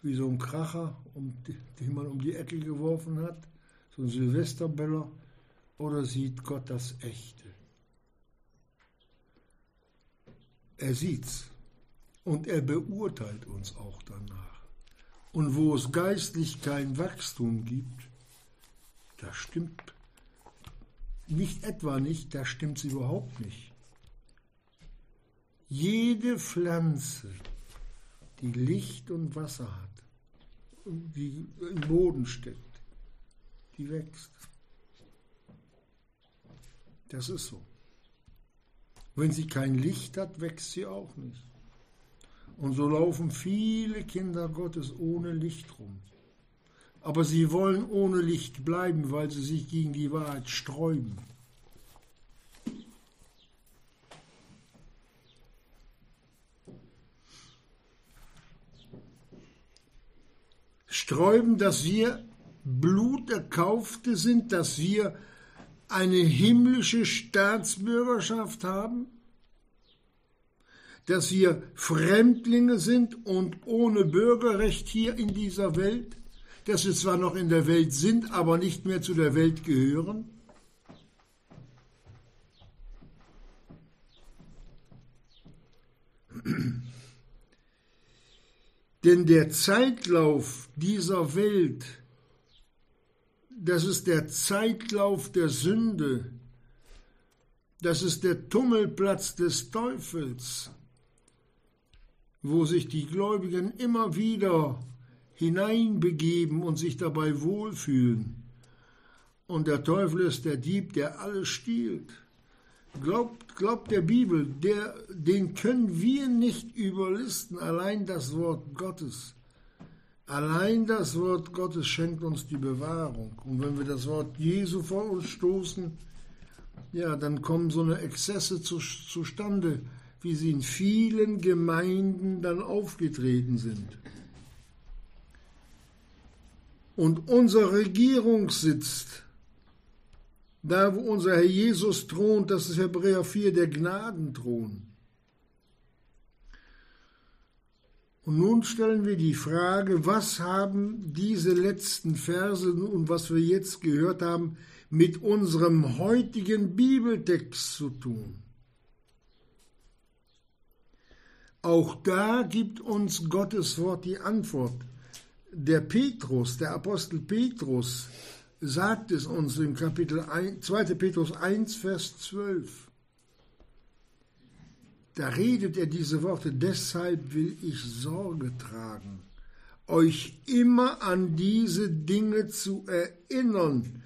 wie 0.01 0.15
so 0.15 0.29
ein 0.29 0.37
Kracher, 0.37 0.95
um, 1.15 1.33
den 1.81 1.93
man 1.93 2.07
um 2.07 2.21
die 2.21 2.33
Ecke 2.33 2.57
geworfen 2.57 3.21
hat, 3.21 3.45
so 3.93 4.03
ein 4.03 4.07
Silvesterböller, 4.07 5.11
oder 5.77 6.05
sieht 6.05 6.45
Gott 6.45 6.69
das 6.69 6.95
Echte? 7.01 7.43
Er 10.77 10.95
sieht's 10.95 11.49
und 12.23 12.47
er 12.47 12.61
beurteilt 12.61 13.45
uns 13.47 13.75
auch 13.75 14.01
danach. 14.03 14.61
Und 15.33 15.57
wo 15.57 15.75
es 15.75 15.91
geistlich 15.91 16.61
kein 16.61 16.97
Wachstum 16.97 17.65
gibt, 17.65 18.07
da 19.17 19.33
stimmt 19.33 19.93
nicht 21.27 21.65
etwa 21.65 21.99
nicht, 21.99 22.33
da 22.33 22.45
stimmt 22.45 22.77
es 22.77 22.85
überhaupt 22.85 23.41
nicht. 23.41 23.73
Jede 25.67 26.39
Pflanze, 26.39 27.27
die 28.41 28.51
Licht 28.51 29.11
und 29.11 29.35
Wasser 29.35 29.69
hat, 29.81 30.03
die 30.85 31.47
im 31.59 31.81
Boden 31.81 32.25
steckt, 32.25 32.81
die 33.77 33.89
wächst. 33.89 34.31
Das 37.09 37.29
ist 37.29 37.47
so. 37.47 37.61
Wenn 39.15 39.31
sie 39.31 39.47
kein 39.47 39.77
Licht 39.77 40.17
hat, 40.17 40.39
wächst 40.41 40.71
sie 40.71 40.85
auch 40.85 41.15
nicht. 41.17 41.43
Und 42.57 42.73
so 42.73 42.87
laufen 42.87 43.31
viele 43.31 44.03
Kinder 44.03 44.49
Gottes 44.49 44.93
ohne 44.97 45.31
Licht 45.31 45.79
rum. 45.79 45.99
Aber 47.01 47.23
sie 47.23 47.51
wollen 47.51 47.89
ohne 47.89 48.21
Licht 48.21 48.65
bleiben, 48.65 49.11
weil 49.11 49.31
sie 49.31 49.43
sich 49.43 49.69
gegen 49.69 49.93
die 49.93 50.11
Wahrheit 50.11 50.49
sträuben. 50.49 51.17
Sträuben, 61.07 61.57
dass 61.57 61.85
wir 61.85 62.21
Bluterkaufte 62.65 64.17
sind, 64.17 64.51
dass 64.51 64.77
wir 64.77 65.15
eine 65.87 66.17
himmlische 66.17 67.05
Staatsbürgerschaft 67.05 68.65
haben, 68.65 69.07
dass 71.05 71.31
wir 71.31 71.63
Fremdlinge 71.75 72.77
sind 72.77 73.25
und 73.25 73.55
ohne 73.65 74.03
Bürgerrecht 74.03 74.89
hier 74.89 75.17
in 75.17 75.33
dieser 75.33 75.77
Welt, 75.77 76.17
dass 76.65 76.85
wir 76.85 76.93
zwar 76.93 77.15
noch 77.15 77.35
in 77.35 77.47
der 77.47 77.67
Welt 77.67 77.93
sind, 77.93 78.33
aber 78.33 78.57
nicht 78.57 78.85
mehr 78.85 79.01
zu 79.01 79.13
der 79.13 79.33
Welt 79.33 79.63
gehören? 79.63 80.25
Denn 89.07 89.25
der 89.25 89.49
Zeitlauf 89.49 90.67
dieser 90.75 91.33
Welt, 91.33 91.85
das 93.49 93.85
ist 93.85 94.05
der 94.05 94.27
Zeitlauf 94.27 95.31
der 95.31 95.47
Sünde, 95.47 96.33
das 97.79 98.03
ist 98.03 98.25
der 98.25 98.49
Tummelplatz 98.49 99.35
des 99.35 99.71
Teufels, 99.71 100.71
wo 102.41 102.65
sich 102.65 102.89
die 102.89 103.05
Gläubigen 103.05 103.71
immer 103.77 104.17
wieder 104.17 104.77
hineinbegeben 105.35 106.61
und 106.61 106.75
sich 106.75 106.97
dabei 106.97 107.39
wohlfühlen. 107.41 108.43
Und 109.45 109.67
der 109.67 109.85
Teufel 109.85 110.19
ist 110.19 110.43
der 110.43 110.57
Dieb, 110.57 110.91
der 110.91 111.21
alles 111.21 111.47
stiehlt. 111.47 112.11
Glaubt, 113.03 113.55
glaubt 113.55 113.91
der 113.91 114.01
Bibel, 114.01 114.45
der, 114.45 114.95
den 115.09 115.53
können 115.53 116.01
wir 116.01 116.27
nicht 116.27 116.75
überlisten, 116.75 117.59
allein 117.59 118.05
das 118.05 118.35
Wort 118.35 118.75
Gottes. 118.75 119.35
Allein 120.25 120.85
das 120.85 121.17
Wort 121.17 121.53
Gottes 121.53 121.87
schenkt 121.87 122.23
uns 122.23 122.47
die 122.47 122.57
Bewahrung. 122.57 123.31
Und 123.45 123.61
wenn 123.61 123.77
wir 123.77 123.85
das 123.85 124.07
Wort 124.07 124.37
Jesu 124.37 124.81
vor 124.81 125.09
uns 125.09 125.29
stoßen, 125.29 125.97
ja, 126.91 127.15
dann 127.15 127.41
kommen 127.41 127.69
so 127.69 127.81
eine 127.81 127.99
Exzesse 127.99 128.61
zu, 128.61 128.79
zustande, 128.79 129.81
wie 130.21 130.35
sie 130.35 130.51
in 130.51 130.61
vielen 130.61 131.39
Gemeinden 131.39 132.41
dann 132.41 132.61
aufgetreten 132.61 133.57
sind. 133.57 133.97
Und 136.97 137.29
unser 137.29 137.71
Regierungssitz 137.71 139.21
da, 140.63 140.95
wo 140.95 140.99
unser 140.99 141.35
Herr 141.35 141.45
Jesus 141.45 142.07
thront, 142.07 142.51
das 142.51 142.69
ist 142.69 142.77
Hebräer 142.77 143.23
4, 143.23 143.53
der 143.53 143.67
Gnadenthron. 143.67 144.83
Und 148.27 148.39
nun 148.39 148.63
stellen 148.63 149.05
wir 149.05 149.15
die 149.15 149.33
Frage, 149.33 150.05
was 150.05 150.41
haben 150.41 151.13
diese 151.13 151.53
letzten 151.53 152.15
Verse 152.15 152.69
und 152.73 153.07
was 153.07 153.31
wir 153.31 153.39
jetzt 153.39 153.79
gehört 153.79 154.21
haben 154.21 154.57
mit 154.89 155.21
unserem 155.21 155.97
heutigen 155.97 156.75
Bibeltext 156.75 157.75
zu 157.75 157.89
tun? 157.89 158.35
Auch 161.61 161.95
da 162.03 162.43
gibt 162.43 162.81
uns 162.81 163.29
Gottes 163.29 163.79
Wort 163.79 164.03
die 164.03 164.19
Antwort. 164.19 164.75
Der 165.53 165.79
Petrus, 165.79 166.57
der 166.57 166.71
Apostel 166.71 167.19
Petrus, 167.19 168.07
sagt 168.59 169.11
es 169.11 169.25
uns 169.25 169.57
im 169.57 169.75
Kapitel 169.75 170.19
1, 170.21 170.65
2. 170.65 170.95
Petrus 170.95 171.31
1, 171.31 171.75
Vers 171.75 172.17
12. 172.19 172.87
Da 175.15 175.29
redet 175.29 175.77
er 175.77 175.87
diese 175.87 176.21
Worte, 176.21 176.51
deshalb 176.51 177.33
will 177.33 177.57
ich 177.61 177.81
Sorge 177.81 178.51
tragen, 178.57 179.21
euch 179.87 180.37
immer 180.45 181.01
an 181.01 181.35
diese 181.35 181.89
Dinge 181.89 182.47
zu 182.47 182.85
erinnern, 182.87 184.03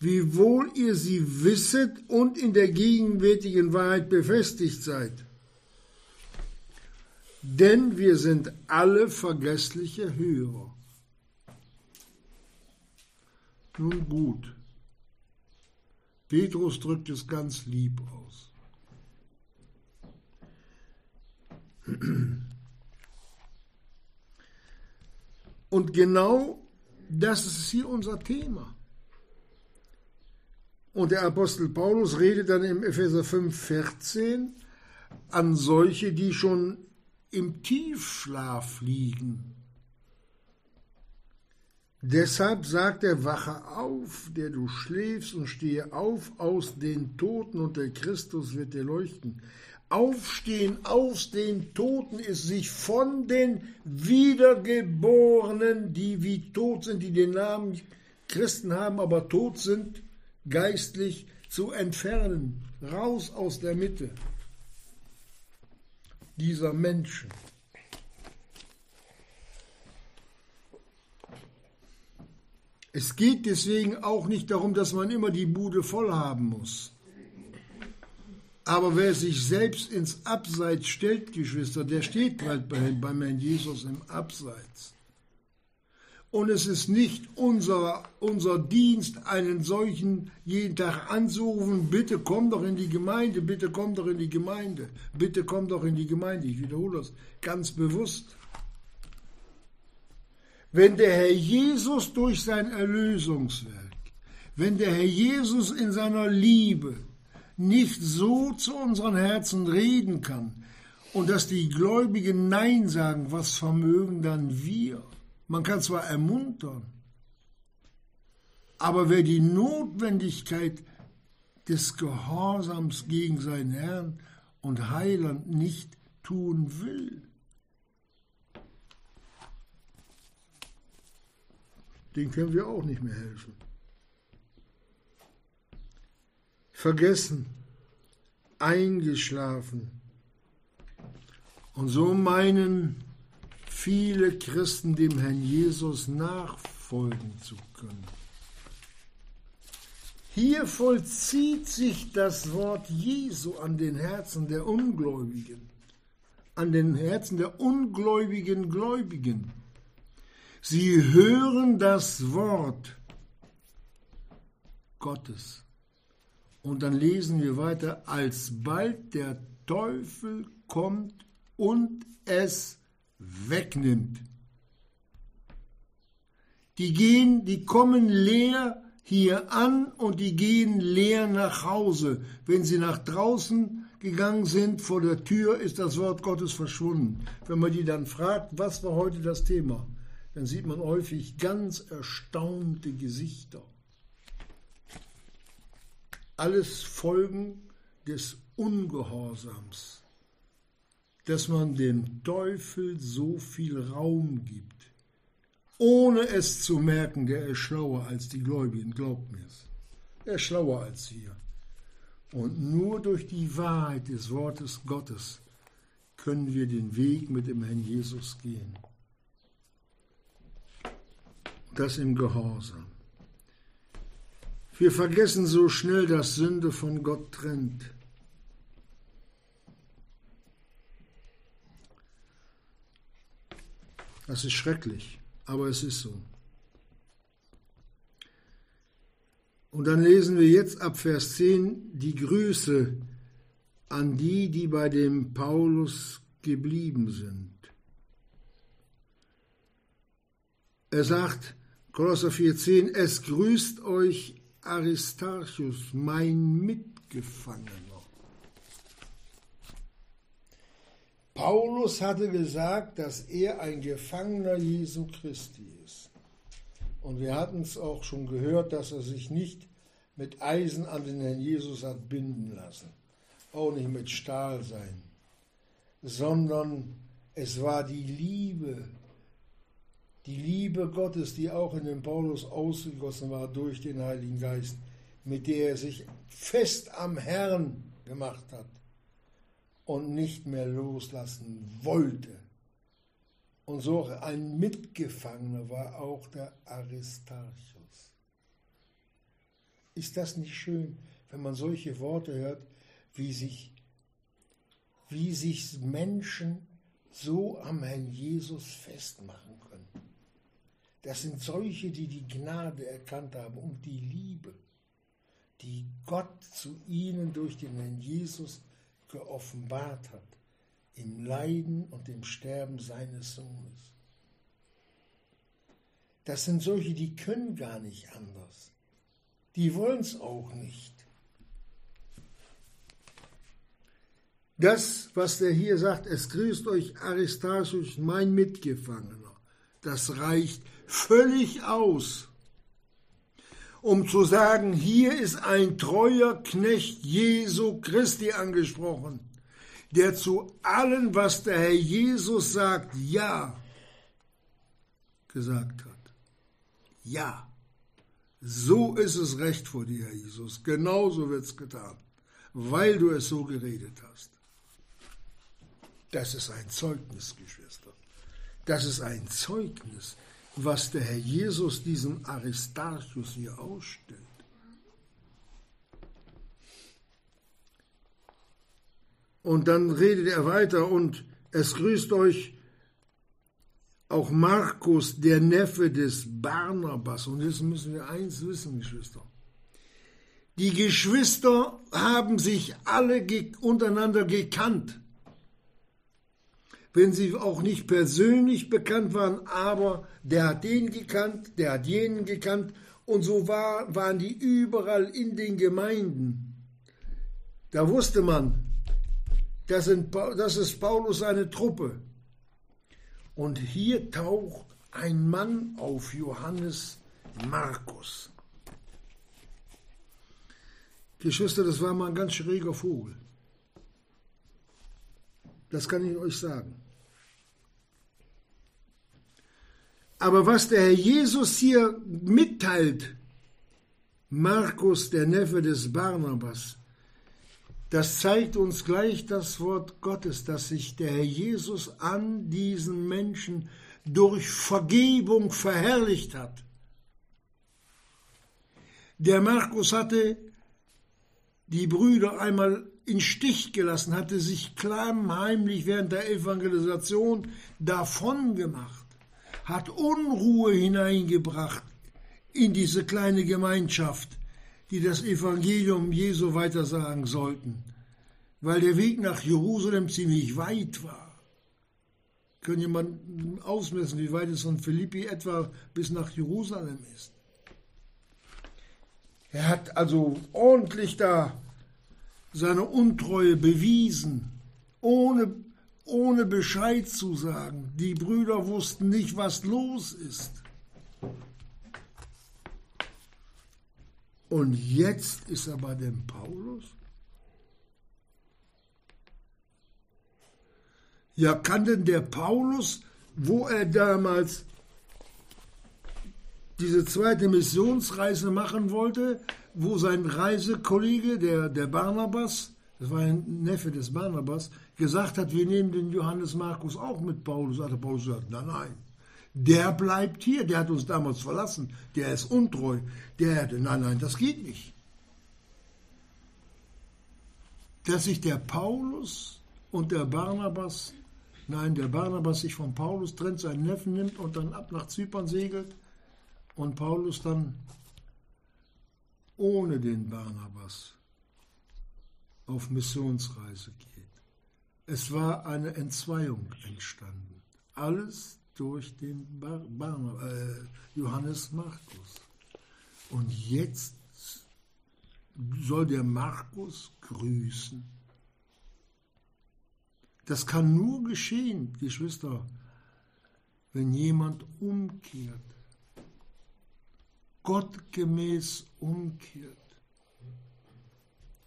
wiewohl 0.00 0.70
ihr 0.74 0.94
sie 0.94 1.44
wisset 1.44 1.92
und 2.08 2.38
in 2.38 2.52
der 2.52 2.68
gegenwärtigen 2.68 3.72
Wahrheit 3.72 4.08
befestigt 4.08 4.82
seid. 4.82 5.24
Denn 7.42 7.96
wir 7.96 8.16
sind 8.16 8.52
alle 8.66 9.08
vergessliche 9.08 10.16
Hörer. 10.16 10.67
Nun 13.78 14.08
gut. 14.08 14.54
Petrus 16.28 16.78
drückt 16.80 17.08
es 17.08 17.26
ganz 17.26 17.66
lieb 17.66 18.00
aus. 18.12 18.50
Und 25.70 25.92
genau 25.92 26.58
das 27.08 27.46
ist 27.46 27.70
hier 27.70 27.88
unser 27.88 28.18
Thema. 28.18 28.74
Und 30.92 31.12
der 31.12 31.22
Apostel 31.22 31.68
Paulus 31.68 32.18
redet 32.18 32.48
dann 32.48 32.64
im 32.64 32.82
Epheser 32.82 33.22
5, 33.24 33.56
14 33.56 34.54
an 35.30 35.54
solche, 35.54 36.12
die 36.12 36.32
schon 36.34 36.78
im 37.30 37.62
Tiefschlaf 37.62 38.80
liegen. 38.80 39.57
Deshalb 42.00 42.64
sagt 42.64 43.02
er, 43.02 43.24
wache 43.24 43.66
auf, 43.66 44.30
der 44.36 44.50
du 44.50 44.68
schläfst, 44.68 45.34
und 45.34 45.48
stehe 45.48 45.92
auf 45.92 46.30
aus 46.38 46.78
den 46.78 47.16
Toten, 47.16 47.60
und 47.60 47.76
der 47.76 47.90
Christus 47.90 48.54
wird 48.54 48.74
dir 48.74 48.84
leuchten. 48.84 49.42
Aufstehen 49.88 50.78
aus 50.84 51.32
den 51.32 51.74
Toten 51.74 52.18
ist 52.18 52.46
sich 52.46 52.70
von 52.70 53.26
den 53.26 53.62
Wiedergeborenen, 53.84 55.92
die 55.92 56.22
wie 56.22 56.52
tot 56.52 56.84
sind, 56.84 57.02
die 57.02 57.10
den 57.10 57.30
Namen 57.30 57.80
Christen 58.28 58.74
haben, 58.74 59.00
aber 59.00 59.28
tot 59.28 59.58
sind, 59.58 60.02
geistlich 60.48 61.26
zu 61.48 61.72
entfernen, 61.72 62.62
raus 62.82 63.32
aus 63.34 63.58
der 63.58 63.74
Mitte 63.74 64.10
dieser 66.38 66.72
Menschen. 66.72 67.28
Es 72.92 73.16
geht 73.16 73.46
deswegen 73.46 73.96
auch 73.96 74.26
nicht 74.26 74.50
darum, 74.50 74.74
dass 74.74 74.92
man 74.92 75.10
immer 75.10 75.30
die 75.30 75.46
Bude 75.46 75.82
voll 75.82 76.12
haben 76.12 76.46
muss. 76.46 76.92
Aber 78.64 78.96
wer 78.96 79.14
sich 79.14 79.46
selbst 79.46 79.92
ins 79.92 80.26
Abseits 80.26 80.88
stellt, 80.88 81.32
Geschwister, 81.32 81.84
der 81.84 82.02
steht 82.02 82.42
halt 82.42 82.68
bei, 82.68 82.92
beim 82.92 83.22
Herrn 83.22 83.38
Jesus 83.38 83.84
im 83.84 84.02
Abseits. 84.08 84.94
Und 86.30 86.50
es 86.50 86.66
ist 86.66 86.88
nicht 86.88 87.26
unser, 87.36 88.02
unser 88.20 88.58
Dienst, 88.58 89.26
einen 89.26 89.62
solchen 89.62 90.30
jeden 90.44 90.76
Tag 90.76 91.10
anzurufen, 91.10 91.88
bitte 91.88 92.18
komm 92.18 92.50
doch 92.50 92.62
in 92.62 92.76
die 92.76 92.90
Gemeinde, 92.90 93.40
bitte 93.40 93.70
komm 93.70 93.94
doch 93.94 94.06
in 94.06 94.18
die 94.18 94.28
Gemeinde, 94.28 94.90
bitte 95.16 95.44
komm 95.44 95.68
doch 95.68 95.84
in 95.84 95.96
die 95.96 96.06
Gemeinde. 96.06 96.46
Ich 96.46 96.60
wiederhole 96.60 96.98
das 96.98 97.14
ganz 97.40 97.70
bewusst. 97.70 98.36
Wenn 100.70 100.96
der 100.96 101.14
Herr 101.14 101.32
Jesus 101.32 102.12
durch 102.12 102.42
sein 102.42 102.70
Erlösungswerk, 102.70 103.74
wenn 104.56 104.76
der 104.76 104.92
Herr 104.92 105.04
Jesus 105.04 105.70
in 105.70 105.92
seiner 105.92 106.28
Liebe 106.28 106.96
nicht 107.56 108.00
so 108.02 108.52
zu 108.52 108.76
unseren 108.76 109.16
Herzen 109.16 109.66
reden 109.66 110.20
kann 110.20 110.64
und 111.12 111.30
dass 111.30 111.46
die 111.46 111.68
Gläubigen 111.68 112.48
Nein 112.48 112.88
sagen, 112.88 113.32
was 113.32 113.56
vermögen 113.56 114.22
dann 114.22 114.64
wir? 114.64 115.02
Man 115.46 115.62
kann 115.62 115.80
zwar 115.80 116.04
ermuntern, 116.04 116.82
aber 118.78 119.08
wer 119.08 119.22
die 119.22 119.40
Notwendigkeit 119.40 120.82
des 121.68 121.96
Gehorsams 121.96 123.06
gegen 123.08 123.40
seinen 123.40 123.72
Herrn 123.72 124.20
und 124.60 124.90
Heiland 124.90 125.48
nicht 125.48 125.96
tun 126.22 126.80
will, 126.80 127.22
den 132.18 132.32
können 132.32 132.52
wir 132.52 132.66
auch 132.66 132.82
nicht 132.82 133.00
mehr 133.00 133.14
helfen. 133.14 133.54
Vergessen, 136.72 137.46
eingeschlafen. 138.58 139.88
Und 141.74 141.88
so 141.90 142.14
meinen 142.14 142.96
viele 143.66 144.36
Christen 144.36 144.96
dem 144.96 145.16
Herrn 145.18 145.40
Jesus 145.40 146.08
nachfolgen 146.08 147.40
zu 147.40 147.54
können. 147.74 148.04
Hier 150.34 150.66
vollzieht 150.66 151.68
sich 151.68 152.12
das 152.12 152.52
Wort 152.52 152.90
Jesu 152.90 153.58
an 153.58 153.78
den 153.78 153.94
Herzen 153.94 154.48
der 154.48 154.66
Ungläubigen, 154.66 155.68
an 156.56 156.72
den 156.72 156.96
Herzen 156.96 157.38
der 157.38 157.60
ungläubigen 157.60 158.70
Gläubigen. 158.70 159.52
Sie 160.70 161.02
hören 161.02 161.78
das 161.78 162.34
Wort 162.34 162.94
Gottes. 164.98 165.64
Und 166.60 166.82
dann 166.82 166.92
lesen 166.92 167.40
wir 167.40 167.56
weiter, 167.56 168.02
alsbald 168.04 169.14
der 169.14 169.38
Teufel 169.64 170.44
kommt 170.66 171.24
und 171.56 172.04
es 172.26 172.78
wegnimmt. 173.18 174.20
Die 176.76 176.92
gehen, 176.92 177.46
die 177.46 177.64
kommen 177.64 178.10
leer 178.10 178.82
hier 179.02 179.50
an 179.50 179.86
und 179.92 180.20
die 180.20 180.36
gehen 180.36 180.80
leer 180.80 181.28
nach 181.28 181.64
Hause. 181.64 182.20
Wenn 182.44 182.64
sie 182.64 182.76
nach 182.76 182.98
draußen 182.98 183.86
gegangen 184.00 184.44
sind, 184.44 184.82
vor 184.82 185.00
der 185.00 185.24
Tür 185.24 185.58
ist 185.58 185.78
das 185.78 185.96
Wort 185.96 186.22
Gottes 186.22 186.52
verschwunden. 186.52 187.24
Wenn 187.46 187.58
man 187.58 187.72
die 187.72 187.84
dann 187.84 188.04
fragt, 188.04 188.58
was 188.58 188.84
war 188.84 188.92
heute 188.92 189.20
das 189.20 189.44
Thema, 189.44 189.86
dann 190.34 190.46
sieht 190.46 190.66
man 190.66 190.78
häufig 190.78 191.36
ganz 191.38 191.80
erstaunte 191.80 192.92
Gesichter. 192.92 193.62
Alles 196.36 196.82
Folgen 196.82 197.68
des 198.06 198.36
Ungehorsams 198.56 200.02
dass 201.28 201.48
man 201.48 201.74
dem 201.74 202.24
Teufel 202.24 202.98
so 202.98 203.38
viel 203.38 203.78
Raum 203.78 204.46
gibt, 204.46 204.90
ohne 205.76 206.20
es 206.20 206.62
zu 206.62 206.78
merken, 206.78 207.26
der 207.26 207.48
ist 207.48 207.58
schlauer 207.58 208.06
als 208.06 208.30
die 208.30 208.42
Gläubigen, 208.42 208.92
glaubt 208.94 209.30
mir's. 209.30 209.66
Er 210.24 210.36
ist 210.36 210.42
schlauer 210.42 210.84
als 210.84 211.14
wir. 211.14 211.36
Und 212.32 212.58
nur 212.58 213.00
durch 213.00 213.26
die 213.26 213.56
Wahrheit 213.58 214.08
des 214.08 214.30
Wortes 214.30 214.80
Gottes 214.86 215.40
können 216.16 216.54
wir 216.54 216.66
den 216.66 216.96
Weg 216.96 217.28
mit 217.28 217.46
dem 217.46 217.62
Herrn 217.62 217.82
Jesus 217.82 218.38
gehen. 218.38 218.78
Das 221.74 221.98
im 221.98 222.14
Gehorsam. 222.14 222.86
Wir 224.78 224.92
vergessen 224.92 225.46
so 225.46 225.68
schnell, 225.68 226.06
dass 226.06 226.36
Sünde 226.36 226.70
von 226.70 227.02
Gott 227.02 227.32
trennt. 227.32 227.90
Das 234.28 234.44
ist 234.44 234.52
schrecklich, 234.52 235.18
aber 235.46 235.68
es 235.68 235.82
ist 235.82 236.00
so. 236.00 236.14
Und 239.70 239.86
dann 239.86 240.02
lesen 240.02 240.38
wir 240.38 240.48
jetzt 240.48 240.80
ab 240.80 240.96
Vers 240.96 241.36
10 241.36 241.98
die 241.98 242.14
Grüße 242.14 242.94
an 243.88 244.16
die, 244.16 244.50
die 244.50 244.66
bei 244.66 244.88
dem 244.88 245.34
Paulus 245.34 246.20
geblieben 246.42 247.10
sind. 247.10 247.50
Er 250.90 251.04
sagt, 251.04 251.54
Kolosser 251.98 252.28
4,10, 252.28 252.94
es 252.94 253.22
grüßt 253.22 253.82
euch 253.82 254.36
Aristarchus, 254.60 255.92
mein 255.92 256.60
Mitgefangener. 256.60 257.72
Paulus 261.34 262.00
hatte 262.00 262.28
gesagt, 262.28 263.00
dass 263.00 263.22
er 263.22 263.60
ein 263.60 263.80
Gefangener 263.80 264.58
Jesu 264.58 265.08
Christi 265.08 265.66
ist. 265.84 266.10
Und 267.02 267.18
wir 267.18 267.34
hatten 267.34 267.62
es 267.62 267.76
auch 267.76 268.04
schon 268.04 268.28
gehört, 268.28 268.72
dass 268.72 268.92
er 268.92 269.02
sich 269.02 269.30
nicht 269.30 269.66
mit 270.14 270.40
Eisen 270.40 270.86
an 270.86 271.02
den 271.02 271.20
Herrn 271.20 271.40
Jesus 271.40 271.82
hat 271.82 272.08
binden 272.08 272.54
lassen, 272.54 272.90
auch 273.52 273.72
nicht 273.72 273.88
mit 273.88 274.08
Stahl 274.08 274.62
sein, 274.62 275.02
sondern 276.04 276.94
es 277.34 277.60
war 277.60 277.82
die 277.82 278.04
Liebe, 278.04 278.88
die 280.28 280.36
Liebe 280.36 280.90
Gottes, 280.90 281.34
die 281.34 281.50
auch 281.50 281.72
in 281.72 281.86
den 281.86 282.02
Paulus 282.02 282.44
ausgegossen 282.44 283.30
war 283.30 283.48
durch 283.48 283.80
den 283.80 284.02
Heiligen 284.02 284.38
Geist, 284.38 284.76
mit 285.24 285.46
der 285.46 285.70
er 285.70 285.76
sich 285.78 286.04
fest 286.28 286.94
am 286.94 287.16
Herrn 287.16 287.82
gemacht 288.04 288.44
hat 288.52 288.68
und 289.86 290.14
nicht 290.14 290.46
mehr 290.46 290.66
loslassen 290.66 291.80
wollte. 291.82 292.38
Und 293.64 293.80
so 293.80 294.04
ein 294.04 294.58
Mitgefangener 294.58 295.70
war 295.70 295.98
auch 295.98 296.26
der 296.26 296.52
Aristarchus. 296.66 298.12
Ist 299.94 300.18
das 300.18 300.36
nicht 300.36 300.54
schön, 300.54 300.98
wenn 301.30 301.40
man 301.40 301.54
solche 301.54 301.98
Worte 302.00 302.34
hört, 302.34 302.62
wie 303.14 303.32
sich, 303.32 303.72
wie 305.08 305.34
sich 305.34 305.80
Menschen 305.80 306.66
so 307.12 307.58
am 307.60 307.82
Herrn 307.82 308.10
Jesus 308.10 308.66
festmachen 308.66 309.58
können? 309.60 309.67
Das 311.08 311.22
sind 311.22 311.40
solche, 311.40 311.90
die 311.90 312.06
die 312.06 312.28
Gnade 312.28 312.86
erkannt 312.86 313.34
haben 313.34 313.56
und 313.56 313.86
die 313.86 313.98
Liebe, 313.98 314.52
die 315.62 315.86
Gott 316.04 316.44
zu 316.44 316.82
ihnen 316.86 317.32
durch 317.32 317.56
den 317.56 317.76
Herrn 317.76 317.98
Jesus 317.98 318.60
geoffenbart 319.08 320.12
hat, 320.12 320.36
im 320.96 321.24
Leiden 321.24 321.84
und 321.84 322.10
im 322.10 322.24
Sterben 322.24 322.78
seines 322.78 323.36
Sohnes. 323.36 323.90
Das 326.26 326.44
sind 326.44 326.62
solche, 326.62 326.92
die 326.92 327.16
können 327.16 327.56
gar 327.56 327.78
nicht 327.78 328.14
anders. 328.14 328.72
Die 329.56 329.74
wollen 329.74 330.00
es 330.00 330.20
auch 330.20 330.52
nicht. 330.52 330.92
Das, 334.58 335.08
was 335.14 335.38
der 335.38 335.52
hier 335.52 335.78
sagt, 335.78 336.04
es 336.04 336.28
grüßt 336.28 336.68
euch 336.68 337.00
Aristarchus, 337.00 337.96
mein 337.96 338.34
Mitgefangener, 338.34 339.34
das 339.80 340.18
reicht 340.18 340.62
völlig 340.88 341.62
aus, 341.62 342.28
um 343.80 344.08
zu 344.08 344.24
sagen, 344.24 344.72
hier 344.72 345.18
ist 345.18 345.36
ein 345.36 345.78
treuer 345.78 346.42
Knecht 346.42 347.04
Jesu 347.04 347.80
Christi 347.80 348.32
angesprochen, 348.32 349.20
der 349.92 350.14
zu 350.14 350.52
allem, 350.62 351.14
was 351.14 351.44
der 351.44 351.58
Herr 351.58 351.72
Jesus 351.72 352.52
sagt, 352.52 352.94
ja 352.96 353.56
gesagt 355.28 355.84
hat. 355.84 355.98
Ja, 357.04 357.48
so 358.40 358.96
ist 358.96 359.16
es 359.16 359.38
recht 359.38 359.68
vor 359.68 359.84
dir, 359.84 360.06
Herr 360.06 360.14
Jesus. 360.14 360.62
Genauso 360.64 361.28
wird 361.28 361.44
es 361.44 361.56
getan, 361.56 361.96
weil 362.54 362.98
du 362.98 363.10
es 363.10 363.28
so 363.28 363.44
geredet 363.44 364.02
hast. 364.10 364.30
Das 366.10 366.34
ist 366.34 366.50
ein 366.50 366.68
Zeugnis, 366.70 367.36
Geschwister. 367.36 367.92
Das 368.64 368.84
ist 368.84 369.00
ein 369.00 369.28
Zeugnis, 369.28 370.16
was 370.64 370.90
der 370.90 371.02
Herr 371.02 371.16
Jesus 371.16 371.82
diesem 371.82 372.24
Aristarchus 372.24 373.34
hier 373.34 373.58
ausstellt. 373.58 374.20
Und 379.42 379.68
dann 379.68 379.90
redet 379.90 380.28
er 380.28 380.44
weiter 380.44 380.88
und 380.88 381.24
es 381.52 381.74
grüßt 381.74 382.12
euch 382.12 382.54
auch 384.08 384.30
Markus, 384.30 385.20
der 385.20 385.40
Neffe 385.40 385.90
des 385.90 386.24
Barnabas. 386.26 387.26
Und 387.26 387.42
jetzt 387.42 387.62
müssen 387.62 387.94
wir 387.94 388.08
eins 388.08 388.44
wissen, 388.46 388.78
Geschwister. 388.78 389.22
Die 390.58 390.72
Geschwister 390.72 391.78
haben 391.92 392.38
sich 392.38 392.74
alle 392.84 393.24
untereinander 393.60 394.24
gekannt. 394.24 395.00
Wenn 396.92 397.12
sie 397.12 397.34
auch 397.34 397.62
nicht 397.62 397.86
persönlich 397.86 398.70
bekannt 398.70 399.14
waren, 399.14 399.46
aber 399.46 400.06
der 400.22 400.48
hat 400.48 400.64
den 400.64 400.90
gekannt, 400.90 401.58
der 401.58 401.72
hat 401.72 401.86
jenen 401.86 402.24
gekannt. 402.24 402.72
Und 403.04 403.22
so 403.22 403.48
war, 403.48 403.94
waren 403.94 404.18
die 404.18 404.32
überall 404.32 405.04
in 405.04 405.36
den 405.36 405.56
Gemeinden. 405.56 406.54
Da 407.70 407.88
wusste 407.88 408.22
man, 408.22 408.64
das, 409.66 409.84
sind, 409.86 410.14
das 410.14 410.56
ist 410.56 410.80
Paulus 410.80 411.18
seine 411.18 411.50
Truppe. 411.50 412.00
Und 413.34 413.58
hier 413.58 414.10
taucht 414.10 414.66
ein 414.90 415.28
Mann 415.28 415.76
auf, 415.78 416.14
Johannes 416.14 416.98
Markus. 417.48 418.30
Geschwister, 421.20 421.64
das 421.64 421.80
war 421.80 421.94
mal 421.94 422.08
ein 422.08 422.14
ganz 422.14 422.34
schräger 422.34 422.72
Vogel. 422.72 423.14
Das 425.70 425.88
kann 425.88 426.10
ich 426.10 426.16
euch 426.16 426.38
sagen. 426.38 426.74
Aber 430.18 430.46
was 430.46 430.68
der 430.68 430.80
Herr 430.80 430.92
Jesus 430.92 431.58
hier 431.58 432.00
mitteilt, 432.06 433.14
Markus, 434.30 435.10
der 435.10 435.26
Neffe 435.26 435.62
des 435.62 435.92
Barnabas, 435.92 436.76
das 437.90 438.20
zeigt 438.20 438.56
uns 438.56 438.84
gleich 438.84 439.26
das 439.26 439.60
Wort 439.60 440.00
Gottes, 440.00 440.44
dass 440.44 440.68
sich 440.68 440.96
der 440.96 441.10
Herr 441.10 441.24
Jesus 441.24 442.00
an 442.00 442.50
diesen 442.50 443.08
Menschen 443.08 443.68
durch 444.04 444.48
Vergebung 444.48 445.50
verherrlicht 445.50 446.34
hat. 446.34 446.64
Der 449.18 449.40
Markus 449.40 449.92
hatte 449.92 450.36
die 451.66 451.86
Brüder 451.86 452.40
einmal 452.40 452.86
in 453.08 453.20
Stich 453.20 453.72
gelassen, 453.72 454.14
hatte 454.14 454.38
sich 454.38 454.76
klammheimlich 454.76 455.86
während 455.86 456.12
der 456.12 456.30
Evangelisation 456.30 457.48
davon 457.78 458.54
gemacht, 458.54 459.06
hat 459.64 459.88
Unruhe 459.88 460.72
hineingebracht 460.72 461.82
in 462.52 462.72
diese 462.72 463.04
kleine 463.04 463.44
Gemeinschaft 463.44 464.38
die 464.90 465.00
das 465.00 465.22
Evangelium 465.22 466.12
Jesu 466.12 466.54
weitersagen 466.54 467.26
sollten, 467.26 467.84
weil 468.60 468.80
der 468.80 468.96
Weg 468.96 469.20
nach 469.20 469.40
Jerusalem 469.42 470.08
ziemlich 470.08 470.56
weit 470.56 471.02
war. 471.04 471.26
Können 472.60 472.80
jemand 472.80 473.62
ausmessen, 473.64 474.18
wie 474.18 474.32
weit 474.32 474.48
es 474.48 474.62
von 474.62 474.78
Philippi 474.78 475.26
etwa 475.26 475.70
bis 475.94 476.10
nach 476.10 476.30
Jerusalem 476.30 476.98
ist? 477.14 477.32
Er 479.52 479.68
hat 479.68 479.96
also 479.96 480.36
ordentlich 480.52 481.16
da 481.16 481.58
seine 482.52 482.82
Untreue 482.82 483.56
bewiesen, 483.56 484.50
ohne, 485.00 485.54
ohne 486.04 486.44
Bescheid 486.44 487.08
zu 487.08 487.34
sagen. 487.34 487.92
Die 487.96 488.14
Brüder 488.14 488.66
wussten 488.66 489.08
nicht, 489.08 489.36
was 489.36 489.64
los 489.64 490.12
ist. 490.12 490.62
Und 494.48 494.74
jetzt 494.74 495.48
ist 495.50 495.66
er 495.66 495.76
bei 495.76 495.94
dem 495.94 496.26
Paulus? 496.26 496.84
Ja, 501.34 501.54
kann 501.54 501.84
denn 501.84 502.04
der 502.04 502.22
Paulus, 502.22 503.02
wo 503.36 503.68
er 503.68 503.84
damals 503.84 504.64
diese 506.78 507.04
zweite 507.04 507.48
Missionsreise 507.48 508.50
machen 508.50 508.90
wollte, 508.90 509.40
wo 509.74 509.98
sein 509.98 510.26
Reisekollege, 510.26 511.38
der, 511.38 511.68
der 511.68 511.86
Barnabas, 511.86 512.72
das 513.00 513.10
war 513.10 513.20
ein 513.20 513.62
Neffe 513.62 513.90
des 513.90 514.12
Barnabas, 514.12 514.70
gesagt 514.96 515.38
hat, 515.38 515.52
wir 515.52 515.66
nehmen 515.66 515.92
den 515.92 516.12
Johannes 516.12 516.54
Markus 516.54 516.96
auch 516.96 517.20
mit 517.20 517.44
Paulus. 517.44 517.80
Hat 517.80 518.00
Paulus 518.00 518.26
gesagt, 518.26 518.50
nein, 518.50 518.66
nein, 518.66 518.94
der 519.54 519.92
bleibt 519.92 520.44
hier, 520.44 520.64
der 520.64 520.78
hat 520.78 520.90
uns 520.90 521.06
damals 521.06 521.40
verlassen, 521.40 521.92
der 522.14 522.32
ist 522.32 522.44
untreu, 522.44 522.98
der, 523.38 523.66
nein, 523.72 524.00
nein, 524.00 524.18
das 524.18 524.36
geht 524.36 524.62
nicht. 524.62 524.94
Dass 528.04 528.24
sich 528.24 528.40
der 528.40 528.56
Paulus 528.56 529.60
und 529.90 530.12
der 530.12 530.24
Barnabas, 530.24 531.12
nein, 531.66 531.94
der 531.94 532.08
Barnabas 532.08 532.60
sich 532.60 532.74
von 532.74 532.94
Paulus 532.94 533.34
trennt, 533.34 533.60
seinen 533.60 533.84
Neffen 533.84 534.14
nimmt 534.14 534.38
und 534.38 534.56
dann 534.56 534.72
ab 534.72 534.92
nach 534.92 535.08
Zypern 535.08 535.48
segelt 535.48 535.94
und 536.78 536.94
Paulus 536.94 537.42
dann 537.42 537.74
ohne 539.56 539.98
den 539.98 540.28
Barnabas 540.28 541.12
auf 542.66 542.88
Missionsreise 542.90 543.90
geht. 543.98 544.24
Es 545.06 545.32
war 545.32 545.66
eine 545.66 545.96
Entzweiung 545.96 546.72
entstanden. 546.84 547.60
Alles 547.94 548.60
durch 548.76 549.16
den 549.16 549.58
Bar 549.58 549.80
Bar 549.88 550.40
äh, 550.40 550.86
Johannes 551.16 551.72
Markus. 551.72 552.36
Und 553.30 553.50
jetzt 553.50 554.14
soll 555.80 556.06
der 556.06 556.22
Markus 556.22 557.10
grüßen. 557.22 558.04
Das 560.44 560.64
kann 560.64 560.94
nur 560.94 561.24
geschehen, 561.24 561.92
Geschwister, 561.98 562.64
wenn 563.92 564.12
jemand 564.12 564.64
umkehrt, 564.78 565.60
gottgemäß 567.68 568.86
umkehrt. 568.98 569.76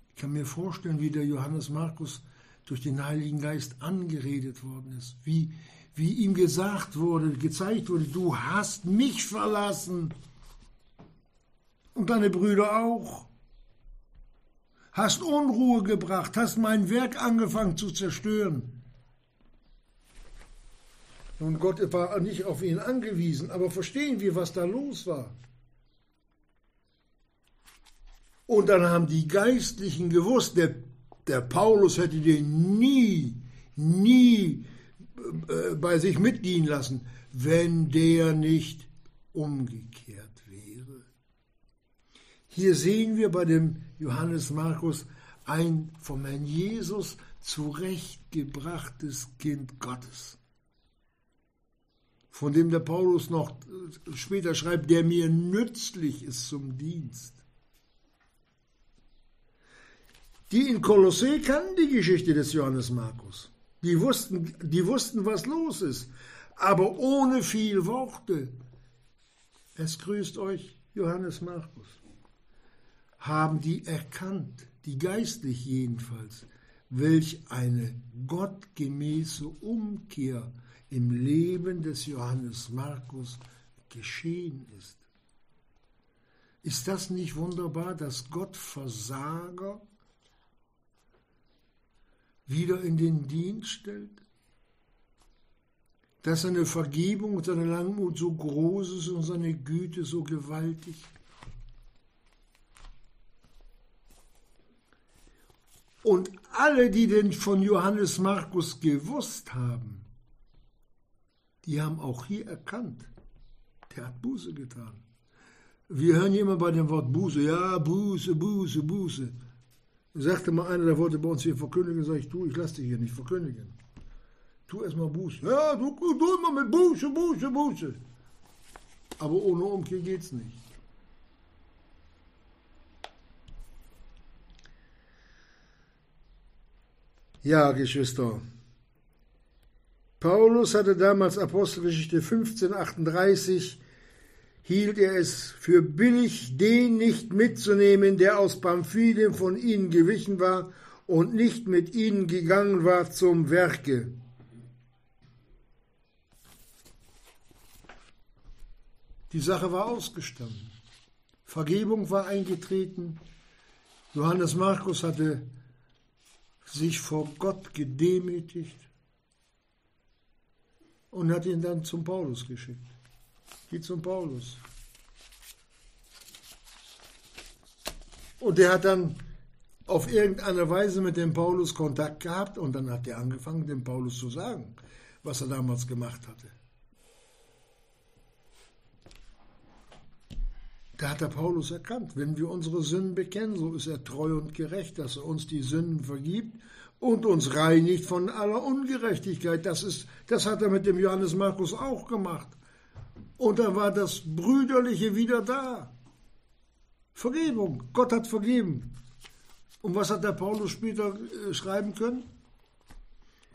Ich 0.09 0.15
kann 0.15 0.33
mir 0.33 0.47
vorstellen, 0.47 0.99
wie 0.99 1.11
der 1.11 1.23
Johannes 1.23 1.69
Markus 1.69 2.23
durch 2.65 2.81
den 2.81 3.05
Heiligen 3.05 3.39
Geist 3.39 3.75
angeredet 3.81 4.63
worden 4.63 4.97
ist, 4.97 5.15
wie, 5.23 5.51
wie 5.93 6.11
ihm 6.11 6.33
gesagt 6.33 6.97
wurde, 6.97 7.33
gezeigt 7.33 7.87
wurde, 7.87 8.05
du 8.05 8.35
hast 8.35 8.85
mich 8.85 9.27
verlassen 9.27 10.11
und 11.93 12.09
deine 12.09 12.31
Brüder 12.31 12.83
auch. 12.83 13.27
Hast 14.93 15.21
Unruhe 15.21 15.83
gebracht, 15.83 16.35
hast 16.35 16.57
mein 16.57 16.89
Werk 16.89 17.21
angefangen 17.21 17.77
zu 17.77 17.91
zerstören. 17.91 18.63
Und 21.37 21.59
Gott 21.59 21.93
war 21.93 22.19
nicht 22.19 22.45
auf 22.45 22.63
ihn 22.63 22.79
angewiesen, 22.79 23.51
aber 23.51 23.69
verstehen 23.69 24.19
wir, 24.19 24.33
was 24.33 24.51
da 24.51 24.63
los 24.63 25.05
war. 25.05 25.29
Und 28.51 28.67
dann 28.67 28.83
haben 28.83 29.07
die 29.07 29.29
Geistlichen 29.29 30.09
gewusst, 30.09 30.57
der, 30.57 30.75
der 31.25 31.39
Paulus 31.39 31.97
hätte 31.97 32.19
den 32.19 32.77
nie, 32.77 33.33
nie 33.77 34.65
äh, 35.47 35.75
bei 35.75 35.97
sich 35.99 36.19
mitdienen 36.19 36.67
lassen, 36.67 37.07
wenn 37.31 37.91
der 37.91 38.33
nicht 38.33 38.89
umgekehrt 39.31 40.43
wäre. 40.49 41.01
Hier 42.47 42.75
sehen 42.75 43.15
wir 43.15 43.29
bei 43.29 43.45
dem 43.45 43.83
Johannes 43.99 44.49
Markus 44.49 45.05
ein 45.45 45.89
vom 46.01 46.25
Herrn 46.25 46.45
Jesus 46.45 47.15
zurechtgebrachtes 47.39 49.29
Kind 49.39 49.79
Gottes, 49.79 50.37
von 52.29 52.51
dem 52.51 52.69
der 52.69 52.79
Paulus 52.79 53.29
noch 53.29 53.55
später 54.13 54.55
schreibt, 54.55 54.89
der 54.89 55.05
mir 55.05 55.29
nützlich 55.29 56.25
ist 56.25 56.49
zum 56.49 56.77
Dienst. 56.77 57.40
Die 60.51 60.67
in 60.67 60.81
Kolossee 60.81 61.39
kannten 61.39 61.77
die 61.77 61.87
Geschichte 61.87 62.33
des 62.33 62.51
Johannes 62.51 62.89
Markus. 62.89 63.49
Die 63.83 63.99
wussten, 63.99 64.53
die 64.61 64.85
wussten, 64.85 65.23
was 65.25 65.45
los 65.45 65.81
ist, 65.81 66.09
aber 66.57 66.97
ohne 66.99 67.41
viel 67.41 67.85
Worte. 67.85 68.49
Es 69.75 69.97
grüßt 69.97 70.37
euch 70.37 70.77
Johannes 70.93 71.41
Markus. 71.41 71.87
Haben 73.19 73.61
die 73.61 73.85
erkannt, 73.85 74.67
die 74.85 74.97
geistlich 74.97 75.65
jedenfalls, 75.65 76.45
welch 76.89 77.39
eine 77.49 77.95
gottgemäße 78.27 79.47
Umkehr 79.47 80.51
im 80.89 81.11
Leben 81.11 81.81
des 81.81 82.05
Johannes 82.05 82.69
Markus 82.69 83.39
geschehen 83.87 84.65
ist. 84.77 84.97
Ist 86.61 86.89
das 86.89 87.09
nicht 87.09 87.37
wunderbar, 87.37 87.95
dass 87.95 88.29
Gott 88.29 88.57
Versager 88.57 89.81
wieder 92.51 92.81
in 92.81 92.97
den 92.97 93.27
Dienst 93.27 93.69
stellt? 93.69 94.21
Dass 96.23 96.43
seine 96.43 96.65
Vergebung 96.65 97.35
und 97.35 97.45
seine 97.45 97.65
Langmut 97.65 98.17
so 98.17 98.31
groß 98.31 98.91
ist 98.97 99.07
und 99.09 99.23
seine 99.23 99.53
Güte 99.53 100.05
so 100.05 100.23
gewaltig? 100.23 100.95
Und 106.03 106.31
alle, 106.53 106.89
die 106.89 107.07
denn 107.07 107.31
von 107.31 107.61
Johannes 107.61 108.19
Markus 108.19 108.79
gewusst 108.79 109.53
haben, 109.53 110.01
die 111.65 111.81
haben 111.81 111.99
auch 111.99 112.25
hier 112.25 112.47
erkannt, 112.47 113.05
der 113.95 114.07
hat 114.07 114.21
Buße 114.21 114.53
getan. 114.53 114.93
Wir 115.89 116.15
hören 116.15 116.33
immer 116.33 116.55
bei 116.55 116.71
dem 116.71 116.89
Wort 116.89 117.11
Buße, 117.11 117.41
ja, 117.41 117.77
Buße, 117.77 118.33
Buße, 118.35 118.81
Buße. 118.81 119.31
Sagte 120.13 120.51
mal 120.51 120.67
einer, 120.67 120.85
der 120.85 120.97
wollte 120.97 121.17
bei 121.17 121.29
uns 121.29 121.43
hier 121.43 121.55
verkündigen, 121.55 122.03
sag 122.03 122.15
ich, 122.15 122.27
du, 122.27 122.45
ich 122.45 122.55
lass 122.55 122.73
dich 122.73 122.85
hier 122.85 122.97
nicht 122.97 123.13
verkündigen. 123.13 123.73
Tu 124.67 124.83
erstmal 124.83 125.07
Buße. 125.07 125.45
Ja, 125.45 125.75
du, 125.75 125.95
du 125.99 126.35
immer 126.37 126.61
mit 126.61 126.71
Buße, 126.71 127.09
Buße, 127.09 127.49
Buße. 127.49 127.93
Aber 129.19 129.33
ohne 129.33 129.63
Umkehr 129.63 129.99
geht's 129.99 130.31
nicht. 130.31 130.57
Ja, 137.43 137.71
Geschwister. 137.71 138.39
Paulus 140.19 140.75
hatte 140.75 140.95
damals 140.95 141.37
Apostelgeschichte 141.37 142.17
1538 142.17 143.79
hielt 144.63 144.97
er 144.97 145.15
es 145.15 145.51
für 145.51 145.81
billig, 145.81 146.57
den 146.57 146.97
nicht 146.97 147.33
mitzunehmen, 147.33 148.17
der 148.17 148.39
aus 148.39 148.61
Pamphylien 148.61 149.33
von 149.33 149.57
ihnen 149.57 149.89
gewichen 149.89 150.39
war 150.39 150.71
und 151.07 151.33
nicht 151.33 151.67
mit 151.67 151.93
ihnen 151.95 152.27
gegangen 152.27 152.85
war 152.85 153.11
zum 153.11 153.49
Werke. 153.49 154.13
Die 159.33 159.39
Sache 159.39 159.71
war 159.71 159.85
ausgestanden. 159.85 160.71
Vergebung 161.45 162.09
war 162.09 162.27
eingetreten. 162.27 163.19
Johannes 164.13 164.55
Markus 164.55 165.03
hatte 165.03 165.41
sich 166.65 166.99
vor 166.99 167.29
Gott 167.37 167.73
gedemütigt 167.73 168.77
und 171.09 171.31
hat 171.31 171.45
ihn 171.45 171.61
dann 171.61 171.83
zum 171.83 172.03
Paulus 172.03 172.47
geschickt. 172.47 172.90
Geh 173.71 173.79
zum 173.79 174.01
Paulus. 174.01 174.57
Und 178.41 178.57
der 178.57 178.73
hat 178.73 178.83
dann 178.83 179.15
auf 179.85 180.11
irgendeine 180.11 180.69
Weise 180.69 180.99
mit 180.99 181.15
dem 181.15 181.31
Paulus 181.31 181.73
Kontakt 181.73 182.21
gehabt 182.23 182.57
und 182.57 182.73
dann 182.73 182.89
hat 182.89 183.07
er 183.07 183.17
angefangen, 183.17 183.67
dem 183.67 183.81
Paulus 183.81 184.17
zu 184.17 184.29
sagen, 184.29 184.75
was 185.23 185.39
er 185.39 185.47
damals 185.47 185.87
gemacht 185.87 186.19
hatte. 186.27 186.47
Da 190.97 191.11
hat 191.11 191.21
der 191.21 191.27
Paulus 191.27 191.71
erkannt, 191.71 192.17
wenn 192.17 192.35
wir 192.35 192.49
unsere 192.49 192.83
Sünden 192.83 193.15
bekennen, 193.15 193.55
so 193.55 193.73
ist 193.73 193.87
er 193.87 194.03
treu 194.03 194.33
und 194.33 194.53
gerecht, 194.53 194.99
dass 194.99 195.15
er 195.15 195.23
uns 195.23 195.47
die 195.47 195.63
Sünden 195.63 196.03
vergibt 196.03 196.61
und 196.99 197.25
uns 197.25 197.55
reinigt 197.55 198.03
von 198.03 198.29
aller 198.29 198.61
Ungerechtigkeit. 198.61 199.65
Das, 199.65 199.81
ist, 199.83 200.07
das 200.27 200.45
hat 200.45 200.61
er 200.61 200.69
mit 200.69 200.85
dem 200.85 200.99
Johannes 200.99 201.35
Markus 201.35 201.73
auch 201.73 202.05
gemacht. 202.05 202.49
Und 203.41 203.57
dann 203.57 203.73
war 203.73 203.91
das 203.91 204.21
Brüderliche 204.23 205.15
wieder 205.15 205.41
da. 205.41 205.91
Vergebung. 207.15 207.89
Gott 207.91 208.13
hat 208.13 208.27
vergeben. 208.27 208.93
Und 209.81 209.95
was 209.95 210.11
hat 210.11 210.23
der 210.23 210.33
Paulus 210.33 210.69
später 210.69 211.17
äh, 211.19 211.51
schreiben 211.51 211.95
können? 211.95 212.21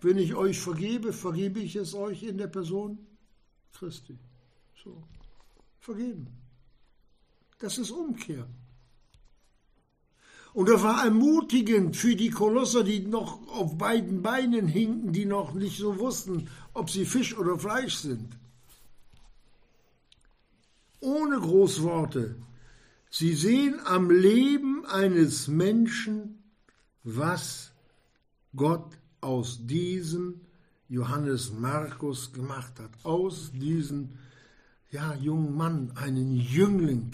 Wenn 0.00 0.18
ich 0.18 0.34
euch 0.34 0.58
vergebe, 0.58 1.12
vergebe 1.12 1.60
ich 1.60 1.76
es 1.76 1.94
euch 1.94 2.24
in 2.24 2.36
der 2.36 2.48
Person 2.48 2.98
Christi. 3.74 4.18
So. 4.82 5.04
Vergeben. 5.78 6.26
Das 7.60 7.78
ist 7.78 7.92
Umkehr. 7.92 8.44
Und 10.52 10.68
er 10.68 10.82
war 10.82 11.04
ermutigend 11.04 11.96
für 11.96 12.16
die 12.16 12.30
Kolosser, 12.30 12.82
die 12.82 13.06
noch 13.06 13.46
auf 13.46 13.78
beiden 13.78 14.20
Beinen 14.20 14.66
hinken, 14.66 15.12
die 15.12 15.26
noch 15.26 15.54
nicht 15.54 15.78
so 15.78 15.96
wussten, 16.00 16.48
ob 16.74 16.90
sie 16.90 17.04
Fisch 17.04 17.38
oder 17.38 17.56
Fleisch 17.56 17.94
sind. 17.94 18.36
Ohne 21.06 21.38
Großworte. 21.38 22.34
Sie 23.10 23.34
sehen 23.34 23.78
am 23.84 24.10
Leben 24.10 24.84
eines 24.86 25.46
Menschen, 25.46 26.42
was 27.04 27.70
Gott 28.56 28.98
aus 29.20 29.64
diesem 29.64 30.40
Johannes 30.88 31.52
Markus 31.52 32.32
gemacht 32.32 32.80
hat. 32.80 32.90
Aus 33.04 33.52
diesem 33.52 34.18
ja, 34.90 35.14
jungen 35.14 35.54
Mann, 35.54 35.92
einen 35.94 36.34
Jüngling, 36.34 37.12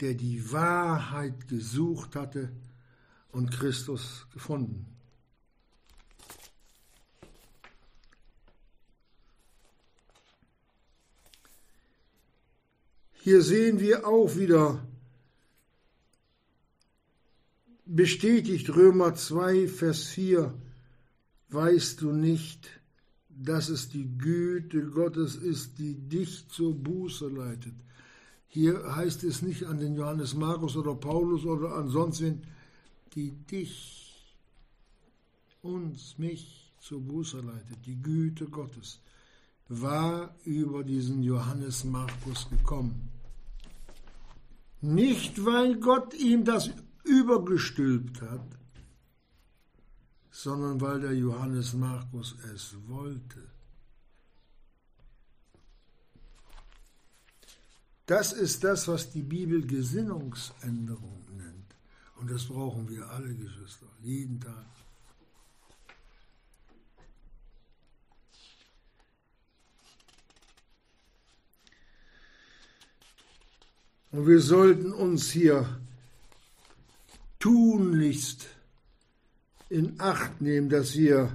der 0.00 0.12
die 0.12 0.52
Wahrheit 0.52 1.48
gesucht 1.48 2.14
hatte 2.14 2.50
und 3.32 3.52
Christus 3.52 4.26
gefunden. 4.34 4.84
Hier 13.26 13.42
sehen 13.42 13.80
wir 13.80 14.06
auch 14.06 14.36
wieder 14.36 14.86
bestätigt 17.84 18.70
Römer 18.76 19.16
2, 19.16 19.66
Vers 19.66 20.04
4, 20.04 20.54
weißt 21.48 22.02
du 22.02 22.12
nicht, 22.12 22.68
dass 23.28 23.68
es 23.68 23.88
die 23.88 24.16
Güte 24.16 24.86
Gottes 24.90 25.34
ist, 25.34 25.80
die 25.80 25.94
dich 25.94 26.46
zur 26.50 26.72
Buße 26.72 27.26
leitet. 27.26 27.74
Hier 28.46 28.94
heißt 28.94 29.24
es 29.24 29.42
nicht 29.42 29.64
an 29.64 29.80
den 29.80 29.96
Johannes 29.96 30.34
Markus 30.34 30.76
oder 30.76 30.94
Paulus 30.94 31.44
oder 31.44 31.74
an 31.74 31.88
sonst 31.88 32.20
wen, 32.20 32.44
die 33.16 33.32
dich, 33.32 34.36
uns, 35.62 36.16
mich 36.16 36.72
zur 36.78 37.00
Buße 37.00 37.40
leitet. 37.40 37.86
Die 37.86 38.00
Güte 38.00 38.44
Gottes 38.44 39.00
war 39.68 40.32
über 40.44 40.84
diesen 40.84 41.24
Johannes 41.24 41.82
Markus 41.82 42.48
gekommen. 42.48 43.15
Nicht, 44.80 45.44
weil 45.44 45.76
Gott 45.76 46.14
ihm 46.14 46.44
das 46.44 46.70
übergestülpt 47.04 48.20
hat, 48.22 48.58
sondern 50.30 50.80
weil 50.80 51.00
der 51.00 51.14
Johannes 51.14 51.72
Markus 51.72 52.36
es 52.54 52.76
wollte. 52.86 53.42
Das 58.06 58.32
ist 58.32 58.62
das, 58.62 58.86
was 58.86 59.10
die 59.10 59.22
Bibel 59.22 59.66
Gesinnungsänderung 59.66 61.26
nennt. 61.36 61.74
Und 62.20 62.30
das 62.30 62.44
brauchen 62.44 62.88
wir 62.88 63.08
alle, 63.10 63.34
Geschwister, 63.34 63.86
jeden 64.00 64.40
Tag. 64.40 64.66
Und 74.12 74.26
wir 74.26 74.40
sollten 74.40 74.92
uns 74.92 75.30
hier 75.30 75.66
tunlichst 77.38 78.46
in 79.68 79.94
Acht 79.98 80.40
nehmen, 80.40 80.68
dass 80.68 80.96
wir 80.96 81.30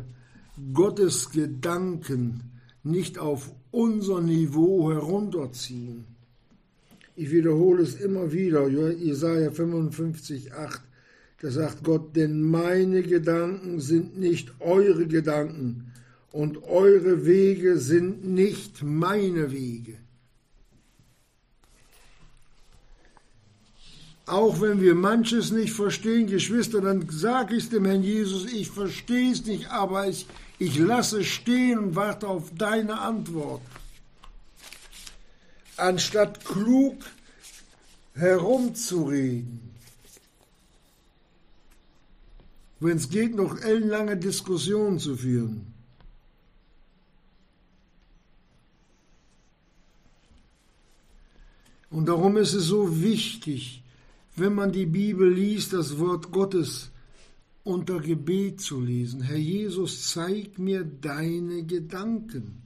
Gottes 0.73 1.31
Gedanken 1.31 2.43
nicht 2.83 3.19
auf 3.19 3.51
unser 3.71 4.21
Niveau 4.21 4.91
herunterziehen. 4.91 6.05
Ich 7.15 7.31
wiederhole 7.31 7.83
es 7.83 7.95
immer 7.95 8.31
wieder, 8.31 8.67
Jesaja 8.67 9.51
55, 9.51 10.53
8, 10.53 10.81
da 11.41 11.51
sagt 11.51 11.83
Gott, 11.83 12.15
denn 12.15 12.41
meine 12.41 13.03
Gedanken 13.03 13.79
sind 13.79 14.17
nicht 14.17 14.53
eure 14.59 15.07
Gedanken 15.07 15.91
und 16.31 16.63
eure 16.63 17.25
Wege 17.25 17.77
sind 17.77 18.25
nicht 18.25 18.83
meine 18.83 19.51
Wege. 19.51 20.00
Auch 24.31 24.61
wenn 24.61 24.79
wir 24.79 24.95
manches 24.95 25.51
nicht 25.51 25.73
verstehen, 25.73 26.27
Geschwister, 26.27 26.79
dann 26.79 27.09
sage 27.09 27.53
ich 27.53 27.67
dem 27.67 27.83
Herrn 27.83 28.01
Jesus, 28.01 28.45
ich 28.45 28.71
verstehe 28.71 29.33
es 29.33 29.45
nicht, 29.45 29.69
aber 29.69 30.07
ich, 30.07 30.25
ich 30.57 30.79
lasse 30.79 31.25
stehen 31.25 31.77
und 31.79 31.95
warte 31.97 32.29
auf 32.29 32.49
deine 32.55 33.01
Antwort. 33.01 33.61
Anstatt 35.75 36.45
klug 36.45 36.95
herumzureden. 38.13 39.59
Wenn 42.79 42.95
es 42.95 43.09
geht, 43.09 43.35
noch 43.35 43.59
ellenlange 43.59 44.15
Diskussionen 44.15 44.97
zu 44.97 45.17
führen. 45.17 45.73
Und 51.89 52.05
darum 52.05 52.37
ist 52.37 52.53
es 52.53 52.63
so 52.63 53.01
wichtig, 53.01 53.80
wenn 54.35 54.53
man 54.53 54.71
die 54.71 54.85
Bibel 54.85 55.31
liest, 55.31 55.73
das 55.73 55.99
Wort 55.99 56.31
Gottes 56.31 56.91
unter 57.63 57.99
Gebet 57.99 58.61
zu 58.61 58.79
lesen. 58.79 59.21
Herr 59.21 59.37
Jesus, 59.37 60.09
zeig 60.09 60.57
mir 60.57 60.83
deine 60.83 61.63
Gedanken. 61.63 62.61